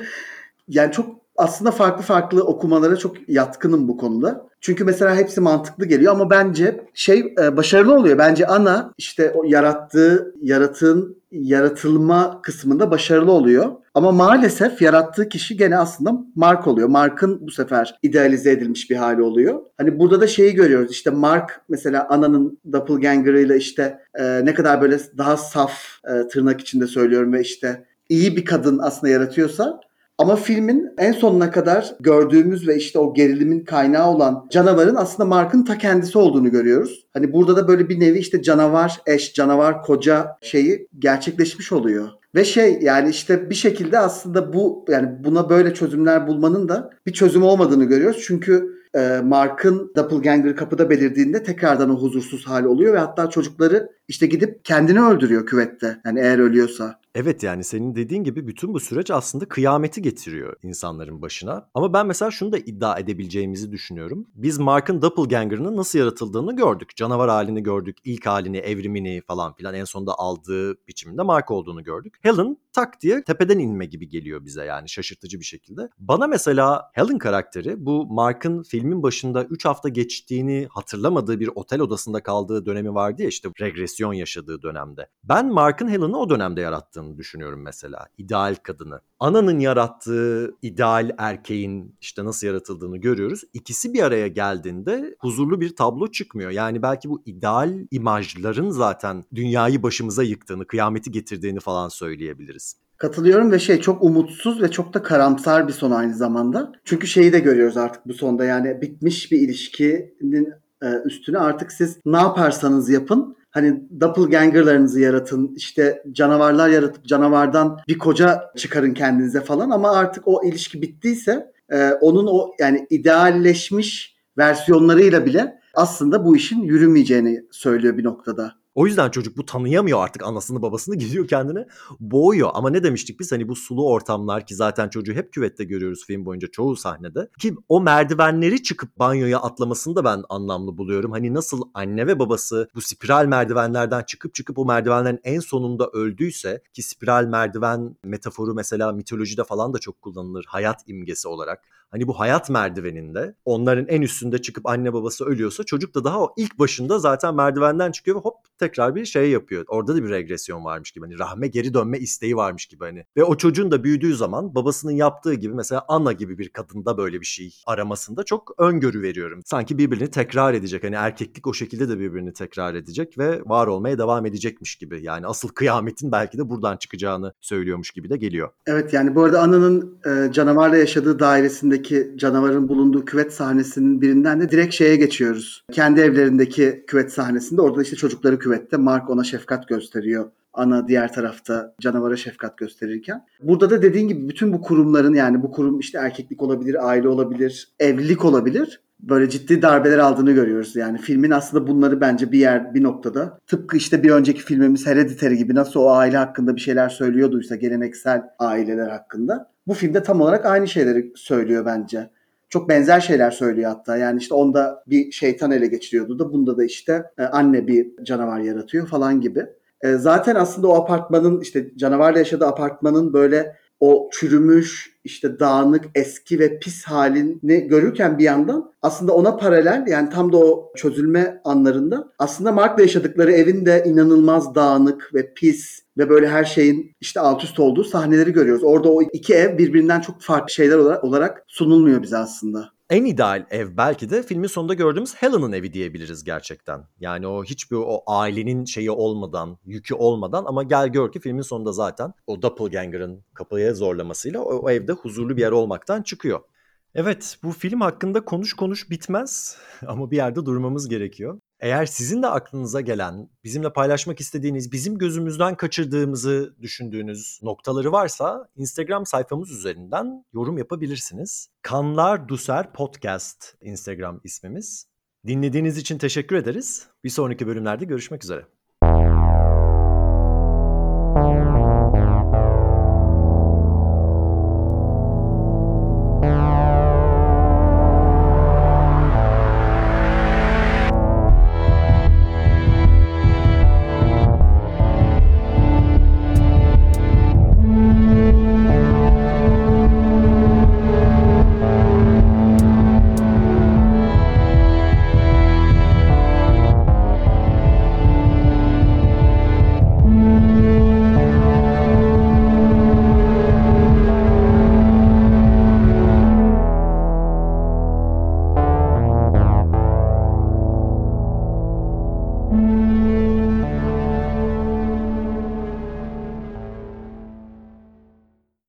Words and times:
yani 0.69 0.93
çok 0.93 1.20
aslında 1.41 1.71
farklı 1.71 2.03
farklı 2.03 2.45
okumalara 2.45 2.97
çok 2.97 3.29
yatkınım 3.29 3.89
bu 3.89 3.97
konuda. 3.97 4.51
Çünkü 4.61 4.85
mesela 4.85 5.17
hepsi 5.17 5.41
mantıklı 5.41 5.87
geliyor 5.87 6.13
ama 6.13 6.31
bence 6.31 6.85
şey 6.95 7.35
e, 7.43 7.57
başarılı 7.57 7.95
oluyor. 7.95 8.19
Bence 8.19 8.47
ana 8.47 8.93
işte 8.99 9.33
o 9.35 9.45
yarattığı 9.45 10.35
yaratığın 10.43 11.21
yaratılma 11.33 12.43
kısmında 12.43 12.91
başarılı 12.91 13.33
oluyor. 13.33 13.71
Ama 13.95 14.13
maalesef 14.13 14.83
yarattığı 14.83 15.29
kişi 15.29 15.57
gene 15.57 15.79
aslında 15.79 16.13
Mark 16.35 16.67
oluyor. 16.67 16.89
Mark'ın 16.89 17.47
bu 17.47 17.51
sefer 17.51 17.99
idealize 18.03 18.51
edilmiş 18.51 18.91
bir 18.91 18.97
hali 18.97 19.23
oluyor. 19.23 19.61
Hani 19.79 19.99
burada 19.99 20.21
da 20.21 20.27
şeyi 20.27 20.55
görüyoruz. 20.55 20.93
İşte 20.93 21.11
Mark 21.11 21.61
mesela 21.69 22.07
ananın 22.09 22.59
doppelganger'ıyla 22.73 23.57
işte 23.57 23.99
e, 24.15 24.45
ne 24.45 24.55
kadar 24.55 24.81
böyle 24.81 24.99
daha 25.19 25.37
saf 25.37 25.73
e, 26.05 26.29
tırnak 26.29 26.61
içinde 26.61 26.87
söylüyorum 26.87 27.33
ve 27.33 27.41
işte 27.41 27.85
iyi 28.09 28.37
bir 28.37 28.45
kadın 28.45 28.79
aslında 28.79 29.13
yaratıyorsa 29.13 29.81
ama 30.21 30.37
filmin 30.37 30.89
en 30.99 31.13
sonuna 31.13 31.51
kadar 31.51 31.95
gördüğümüz 32.01 32.69
ve 32.69 32.77
işte 32.77 32.99
o 32.99 33.15
gerilimin 33.15 33.65
kaynağı 33.65 34.11
olan 34.11 34.47
canavarın 34.51 34.95
aslında 34.95 35.29
Mark'ın 35.29 35.65
ta 35.65 35.79
kendisi 35.79 36.19
olduğunu 36.19 36.51
görüyoruz. 36.51 37.07
Hani 37.13 37.33
burada 37.33 37.57
da 37.57 37.69
böyle 37.69 37.89
bir 37.89 38.01
nevi 38.01 38.19
işte 38.19 38.43
canavar 38.43 39.01
eş, 39.07 39.35
canavar 39.35 39.83
koca 39.83 40.27
şeyi 40.43 40.89
gerçekleşmiş 40.99 41.73
oluyor. 41.73 42.09
Ve 42.35 42.45
şey 42.45 42.79
yani 42.83 43.11
işte 43.11 43.51
bir 43.51 43.55
şekilde 43.55 43.99
aslında 43.99 44.53
bu 44.53 44.85
yani 44.89 45.09
buna 45.25 45.51
böyle 45.51 45.75
çözümler 45.75 46.27
bulmanın 46.27 46.69
da 46.69 46.91
bir 47.07 47.13
çözüm 47.13 47.43
olmadığını 47.43 47.85
görüyoruz. 47.85 48.25
Çünkü 48.27 48.81
e, 48.95 49.21
Mark'ın 49.25 49.93
doppelganger 49.97 50.57
kapıda 50.57 50.91
belirdiğinde 50.91 51.43
tekrardan 51.43 51.91
o 51.91 51.95
huzursuz 51.95 52.47
hali 52.47 52.69
oluyor 52.69 52.95
ve 52.95 52.99
hatta 52.99 53.31
çocukları 53.31 53.89
işte 54.09 54.27
gidip 54.27 54.65
kendini 54.65 55.03
öldürüyor 55.03 55.47
küvette. 55.47 56.01
Yani 56.07 56.21
eğer 56.21 56.39
ölüyorsa. 56.39 57.01
Evet 57.15 57.43
yani 57.43 57.65
senin 57.65 57.95
dediğin 57.95 58.25
gibi 58.25 58.47
bütün 58.47 58.75
bu 58.75 58.81
süreç 58.81 59.11
aslında 59.11 59.49
kıyameti 59.49 60.03
getiriyor 60.03 60.57
insanların 60.63 61.23
başına. 61.23 61.69
Ama 61.75 61.93
ben 61.93 62.07
mesela 62.07 62.31
şunu 62.31 62.53
da 62.53 62.59
iddia 62.59 62.99
edebileceğimizi 62.99 63.73
düşünüyorum. 63.73 64.27
Biz 64.35 64.59
Mark'ın 64.59 65.03
Doppelganger'ının 65.03 65.77
nasıl 65.77 65.99
yaratıldığını 65.99 66.57
gördük. 66.57 66.97
Canavar 66.97 67.31
halini 67.31 67.63
gördük, 67.63 67.99
ilk 68.05 68.27
halini, 68.27 68.57
evrimini 68.57 69.23
falan 69.27 69.55
filan 69.55 69.75
en 69.75 69.85
sonunda 69.85 70.19
aldığı 70.19 70.87
biçimde 70.87 71.23
Mark 71.23 71.51
olduğunu 71.51 71.85
gördük. 71.85 72.19
Helen 72.23 72.57
tak 72.73 73.01
diye 73.01 73.25
tepeden 73.25 73.59
inme 73.59 73.87
gibi 73.87 74.09
geliyor 74.09 74.45
bize 74.45 74.65
yani 74.65 74.89
şaşırtıcı 74.89 75.41
bir 75.41 75.45
şekilde. 75.45 75.89
Bana 75.99 76.27
mesela 76.27 76.91
Helen 76.93 77.19
karakteri 77.19 77.87
bu 77.87 78.07
Mark'ın 78.07 78.63
filmin 78.63 79.03
başında 79.03 79.45
3 79.45 79.65
hafta 79.65 79.89
geçtiğini 79.89 80.67
hatırlamadığı 80.71 81.41
bir 81.41 81.51
otel 81.55 81.81
odasında 81.81 82.23
kaldığı 82.23 82.67
dönemi 82.67 82.95
vardı 82.95 83.23
ya 83.23 83.29
işte 83.29 83.49
regresyon 83.61 84.13
yaşadığı 84.13 84.63
dönemde. 84.63 85.09
Ben 85.25 85.53
Mark'ın 85.53 85.89
Helen'ı 85.89 86.19
o 86.19 86.31
dönemde 86.31 86.61
yarattığını 86.61 87.00
düşünüyorum 87.19 87.63
mesela. 87.63 88.07
İdeal 88.19 88.55
kadını. 88.63 89.01
Ananın 89.21 89.59
yarattığı 89.59 90.55
ideal 90.63 91.11
erkeğin 91.19 91.95
işte 92.01 92.25
nasıl 92.25 92.47
yaratıldığını 92.47 92.97
görüyoruz. 92.97 93.43
İkisi 93.53 93.95
bir 93.95 94.03
araya 94.03 94.29
geldiğinde 94.29 95.17
huzurlu 95.19 95.61
bir 95.61 95.77
tablo 95.77 96.11
çıkmıyor. 96.11 96.51
Yani 96.51 96.83
belki 96.83 97.09
bu 97.09 97.23
ideal 97.27 97.87
imajların 97.91 98.71
zaten 98.71 99.25
dünyayı 99.35 99.83
başımıza 99.83 100.23
yıktığını, 100.23 100.67
kıyameti 100.67 101.11
getirdiğini 101.11 101.61
falan 101.61 101.89
söyleyebiliriz. 101.89 102.77
Katılıyorum 102.97 103.53
ve 103.53 103.59
şey 103.59 103.81
çok 103.81 104.03
umutsuz 104.03 104.63
ve 104.63 104.71
çok 104.71 104.95
da 104.95 105.03
karamsar 105.03 105.69
bir 105.69 105.73
son 105.73 105.91
aynı 105.91 106.15
zamanda. 106.15 106.73
Çünkü 106.85 107.07
şeyi 107.07 107.33
de 107.33 107.41
görüyoruz 107.41 107.77
artık 107.77 108.09
bu 108.09 108.15
sonda 108.15 108.45
yani 108.45 108.81
bitmiş 108.83 109.33
bir 109.33 109.41
ilişkinin 109.41 110.49
üstüne 111.05 111.39
artık 111.39 111.73
siz 111.73 111.99
ne 112.07 112.17
yaparsanız 112.17 112.91
yapın 112.91 113.37
hani 113.51 113.83
doppelgangerlarınızı 114.01 115.01
yaratın 115.01 115.55
işte 115.57 116.03
canavarlar 116.13 116.69
yaratıp 116.69 117.05
canavardan 117.05 117.79
bir 117.89 117.99
koca 117.99 118.41
çıkarın 118.57 118.95
kendinize 118.95 119.41
falan 119.41 119.71
ama 119.71 119.91
artık 119.91 120.29
o 120.29 120.45
ilişki 120.45 120.83
bittiyse 120.83 121.53
e, 121.69 121.91
onun 121.93 122.27
o 122.27 122.51
yani 122.59 122.87
idealleşmiş 122.91 124.17
versiyonlarıyla 124.39 125.27
bile 125.27 125.61
aslında 125.75 126.25
bu 126.25 126.37
işin 126.37 126.63
yürümeyeceğini 126.63 127.45
söylüyor 127.51 127.99
bir 127.99 128.05
noktada. 128.05 128.60
O 128.75 128.87
yüzden 128.87 129.11
çocuk 129.11 129.37
bu 129.37 129.47
tanıyamıyor 129.47 130.05
artık 130.05 130.23
anasını 130.23 130.63
babasını 130.63 130.95
gidiyor 130.99 131.29
kendini 131.29 131.67
boğuyor. 132.01 132.51
Ama 132.55 132.71
ne 132.71 132.83
demiştik 132.83 133.21
biz 133.21 133.33
hani 133.33 133.49
bu 133.49 133.57
sulu 133.57 133.89
ortamlar 133.89 134.47
ki 134.47 134.55
zaten 134.55 134.89
çocuğu 134.89 135.13
hep 135.13 135.33
küvette 135.33 135.65
görüyoruz 135.65 136.07
film 136.07 136.25
boyunca 136.25 136.49
çoğu 136.49 136.77
sahnede. 136.77 137.29
Ki 137.39 137.55
o 137.69 137.81
merdivenleri 137.81 138.63
çıkıp 138.63 138.99
banyoya 138.99 139.41
atlamasını 139.41 139.97
da 139.97 140.05
ben 140.05 140.23
anlamlı 140.29 140.79
buluyorum. 140.79 141.13
Hani 141.13 141.35
nasıl 141.35 141.63
anne 141.75 142.07
ve 142.07 142.19
babası 142.19 142.69
bu 142.75 142.81
spiral 142.81 143.27
merdivenlerden 143.27 144.03
çıkıp 144.03 144.35
çıkıp 144.35 144.59
o 144.59 144.65
merdivenlerin 144.65 145.21
en 145.25 145.41
sonunda 145.41 145.87
öldüyse 145.93 146.63
ki 146.73 146.83
spiral 146.83 147.25
merdiven 147.25 147.97
metaforu 148.05 148.55
mesela 148.55 148.93
mitolojide 148.93 149.45
falan 149.45 149.75
da 149.75 149.79
çok 149.79 150.03
kullanılır 150.03 150.45
hayat 150.49 150.81
imgesi 150.87 151.29
olarak. 151.29 151.80
Hani 151.91 152.09
bu 152.09 152.21
hayat 152.21 152.51
merdiveninde 152.51 153.35
onların 153.45 153.87
en 153.89 154.03
üstünde 154.03 154.43
çıkıp 154.43 154.67
anne 154.69 154.93
babası 154.93 155.25
ölüyorsa 155.25 155.65
çocuk 155.65 155.95
da 155.95 156.05
daha 156.05 156.21
o 156.21 156.35
ilk 156.37 156.59
başında 156.59 156.99
zaten 156.99 157.35
merdivenden 157.35 157.93
çıkıyor 157.93 158.17
ve 158.17 158.21
hop 158.21 158.35
tekrar 158.59 158.95
bir 158.95 159.05
şey 159.05 159.31
yapıyor. 159.31 159.65
Orada 159.69 159.97
da 159.97 160.05
bir 160.05 160.11
regresyon 160.11 160.65
varmış 160.65 160.91
gibi. 160.91 161.05
Hani 161.05 161.19
rahme 161.19 161.49
geri 161.49 161.75
dönme 161.75 161.99
isteği 161.99 162.37
varmış 162.37 162.67
gibi 162.67 162.85
hani. 162.85 163.05
Ve 163.17 163.25
o 163.25 163.37
çocuğun 163.37 163.71
da 163.71 163.85
büyüdüğü 163.85 164.15
zaman 164.15 164.55
babasının 164.55 164.93
yaptığı 164.93 165.35
gibi 165.35 165.55
mesela 165.55 165.85
Anna 165.89 166.13
gibi 166.13 166.39
bir 166.39 166.49
kadında 166.49 166.99
böyle 166.99 167.21
bir 167.21 167.27
şey 167.27 167.55
aramasında 167.67 168.25
çok 168.25 168.55
öngörü 168.59 169.03
veriyorum. 169.03 169.41
Sanki 169.45 169.79
birbirini 169.79 170.11
tekrar 170.11 170.55
edecek. 170.55 170.85
Hani 170.85 170.95
erkeklik 170.95 171.47
o 171.47 171.55
şekilde 171.55 171.89
de 171.89 171.99
birbirini 171.99 172.33
tekrar 172.33 172.75
edecek 172.75 173.19
ve 173.19 173.43
var 173.47 173.67
olmaya 173.67 173.99
devam 173.99 174.27
edecekmiş 174.27 174.77
gibi. 174.77 175.03
Yani 175.03 175.27
asıl 175.27 175.49
kıyametin 175.49 176.13
belki 176.13 176.39
de 176.39 176.51
buradan 176.51 176.77
çıkacağını 176.77 177.33
söylüyormuş 177.41 177.91
gibi 177.91 178.11
de 178.11 178.17
geliyor. 178.17 178.51
Evet 178.67 178.93
yani 178.93 179.15
bu 179.15 179.25
arada 179.25 179.43
Anna'nın 179.43 179.99
canavarla 180.33 180.77
yaşadığı 180.77 181.19
dairesindeki 181.81 182.19
canavarın 182.19 182.69
bulunduğu 182.69 183.05
küvet 183.05 183.33
sahnesinin 183.33 184.01
birinden 184.01 184.41
de 184.41 184.51
direkt 184.51 184.75
şeye 184.75 184.97
geçiyoruz. 184.97 185.65
Kendi 185.73 186.01
evlerindeki 186.01 186.85
küvet 186.87 187.13
sahnesinde 187.13 187.61
orada 187.61 187.83
işte 187.83 187.97
çocukları 187.97 188.39
küvet 188.39 188.61
küvette 188.61 188.77
Mark 188.77 189.11
ona 189.11 189.25
şefkat 189.25 189.69
gösteriyor. 189.69 190.31
Ana 190.53 190.89
diğer 190.89 191.13
tarafta 191.13 191.75
canavara 191.81 192.17
şefkat 192.17 192.59
gösterirken. 192.59 193.27
Burada 193.43 193.71
da 193.71 193.83
dediğin 193.83 194.09
gibi 194.09 194.29
bütün 194.29 194.53
bu 194.53 194.61
kurumların 194.61 195.15
yani 195.15 195.43
bu 195.43 195.51
kurum 195.51 195.79
işte 195.79 195.99
erkeklik 195.99 196.43
olabilir, 196.43 196.89
aile 196.89 197.09
olabilir, 197.09 197.69
evlilik 197.79 198.25
olabilir. 198.25 198.81
Böyle 199.03 199.31
ciddi 199.31 199.63
darbeler 199.63 199.99
aldığını 199.99 200.33
görüyoruz. 200.33 200.77
Yani 200.77 200.99
filmin 200.99 201.31
aslında 201.31 201.67
bunları 201.67 202.01
bence 202.01 202.33
bir 202.33 202.39
yer 202.39 202.75
bir 202.75 202.83
noktada 202.83 203.39
tıpkı 203.47 203.77
işte 203.77 204.03
bir 204.03 204.11
önceki 204.11 204.43
filmimiz 204.43 204.87
Hereditary 204.87 205.35
gibi 205.35 205.55
nasıl 205.55 205.81
o 205.81 205.91
aile 205.91 206.17
hakkında 206.17 206.57
bir 206.57 206.61
şeyler 206.61 206.89
söylüyorduysa 206.89 207.57
geleneksel 207.57 208.23
aileler 208.39 208.89
hakkında. 208.89 209.51
Bu 209.67 209.75
filmde 209.75 210.03
tam 210.03 210.21
olarak 210.21 210.47
aynı 210.47 210.69
şeyleri 210.69 211.13
söylüyor 211.17 211.67
bence 211.67 212.11
çok 212.51 212.69
benzer 212.69 213.01
şeyler 213.01 213.31
söylüyor 213.31 213.71
hatta. 213.71 213.97
Yani 213.97 214.19
işte 214.19 214.35
onda 214.35 214.85
bir 214.87 215.13
şeytan 215.13 215.51
ele 215.51 215.67
geçiriyordu 215.67 216.19
da 216.19 216.33
bunda 216.33 216.57
da 216.57 216.65
işte 216.65 217.05
e, 217.19 217.23
anne 217.23 217.67
bir 217.67 218.05
canavar 218.05 218.41
yaratıyor 218.41 218.87
falan 218.87 219.21
gibi. 219.21 219.47
E, 219.83 219.93
zaten 219.93 220.35
aslında 220.35 220.69
o 220.69 220.75
apartmanın 220.75 221.41
işte 221.41 221.71
canavarla 221.77 222.19
yaşadığı 222.19 222.47
apartmanın 222.47 223.13
böyle 223.13 223.57
o 223.81 224.11
çürümüş, 224.13 224.91
işte 225.05 225.41
dağınık, 225.41 225.85
eski 225.95 226.39
ve 226.39 226.59
pis 226.59 226.85
halini 226.85 227.69
görürken 227.69 228.19
bir 228.19 228.25
yandan 228.25 228.73
aslında 228.83 229.13
ona 229.15 229.37
paralel 229.37 229.85
yani 229.89 230.11
tam 230.11 230.33
da 230.33 230.37
o 230.37 230.73
çözülme 230.77 231.41
anlarında 231.45 232.13
aslında 232.19 232.53
Mark'la 232.53 232.83
yaşadıkları 232.83 233.33
evin 233.33 233.67
de 233.67 233.85
inanılmaz 233.87 234.55
dağınık 234.55 235.11
ve 235.15 235.35
pis 235.35 235.81
ve 235.99 236.09
böyle 236.09 236.29
her 236.29 236.45
şeyin 236.45 236.97
işte 237.01 237.21
alt 237.21 237.45
üst 237.45 237.61
olduğu 237.61 237.85
sahneleri 237.85 238.33
görüyoruz. 238.33 238.65
Orada 238.65 238.93
o 238.93 239.03
iki 239.03 239.35
ev 239.35 239.59
birbirinden 239.59 240.01
çok 240.01 240.23
farklı 240.23 240.53
şeyler 240.53 240.77
olarak 240.77 241.45
sunulmuyor 241.47 242.03
bize 242.03 242.17
aslında. 242.17 242.80
En 242.91 243.05
ideal 243.05 243.47
ev 243.51 243.77
belki 243.77 244.11
de 244.11 244.23
filmin 244.23 244.49
sonunda 244.49 244.75
gördüğümüz 244.75 245.15
Helen'ın 245.15 245.53
evi 245.53 245.73
diyebiliriz 245.73 246.25
gerçekten. 246.25 246.85
Yani 247.01 247.27
o 247.27 247.45
hiçbir 247.45 247.77
o 247.77 248.03
ailenin 248.07 248.65
şeyi 248.65 248.91
olmadan, 248.91 249.59
yükü 249.65 249.95
olmadan 249.95 250.45
ama 250.45 250.63
gel 250.63 250.89
gör 250.89 251.13
ki 251.13 251.21
filmin 251.21 251.43
sonunda 251.43 251.73
zaten 251.73 252.13
o 252.27 252.43
doppelganger'ın 252.43 253.25
kapıya 253.35 253.75
zorlamasıyla 253.75 254.41
o, 254.41 254.55
o 254.55 254.71
evde 254.71 254.93
huzurlu 254.93 255.37
bir 255.37 255.41
yer 255.41 255.51
olmaktan 255.51 256.03
çıkıyor. 256.03 256.41
Evet 256.95 257.39
bu 257.43 257.53
film 257.53 257.81
hakkında 257.81 258.25
konuş 258.25 258.55
konuş 258.55 258.91
bitmez 258.91 259.57
ama 259.87 260.11
bir 260.11 260.17
yerde 260.17 260.47
durmamız 260.47 260.89
gerekiyor. 260.89 261.41
Eğer 261.61 261.87
sizin 261.87 262.23
de 262.23 262.27
aklınıza 262.27 262.81
gelen, 262.81 263.29
bizimle 263.45 263.73
paylaşmak 263.73 264.21
istediğiniz, 264.21 264.73
bizim 264.73 264.99
gözümüzden 264.99 265.57
kaçırdığımızı 265.57 266.55
düşündüğünüz 266.63 267.41
noktaları 267.43 267.93
varsa 267.93 268.49
Instagram 268.57 269.07
sayfamız 269.07 269.51
üzerinden 269.51 270.25
yorum 270.33 270.59
yapabilirsiniz. 270.59 271.49
Kanlar 271.63 272.29
Duser 272.29 272.73
Podcast 272.73 273.55
Instagram 273.61 274.21
ismimiz. 274.25 274.87
Dinlediğiniz 275.27 275.79
için 275.79 275.99
teşekkür 275.99 276.37
ederiz. 276.37 276.87
Bir 277.05 277.11
sonraki 277.11 277.47
bölümlerde 277.47 277.85
görüşmek 277.85 278.25
üzere. 278.25 278.60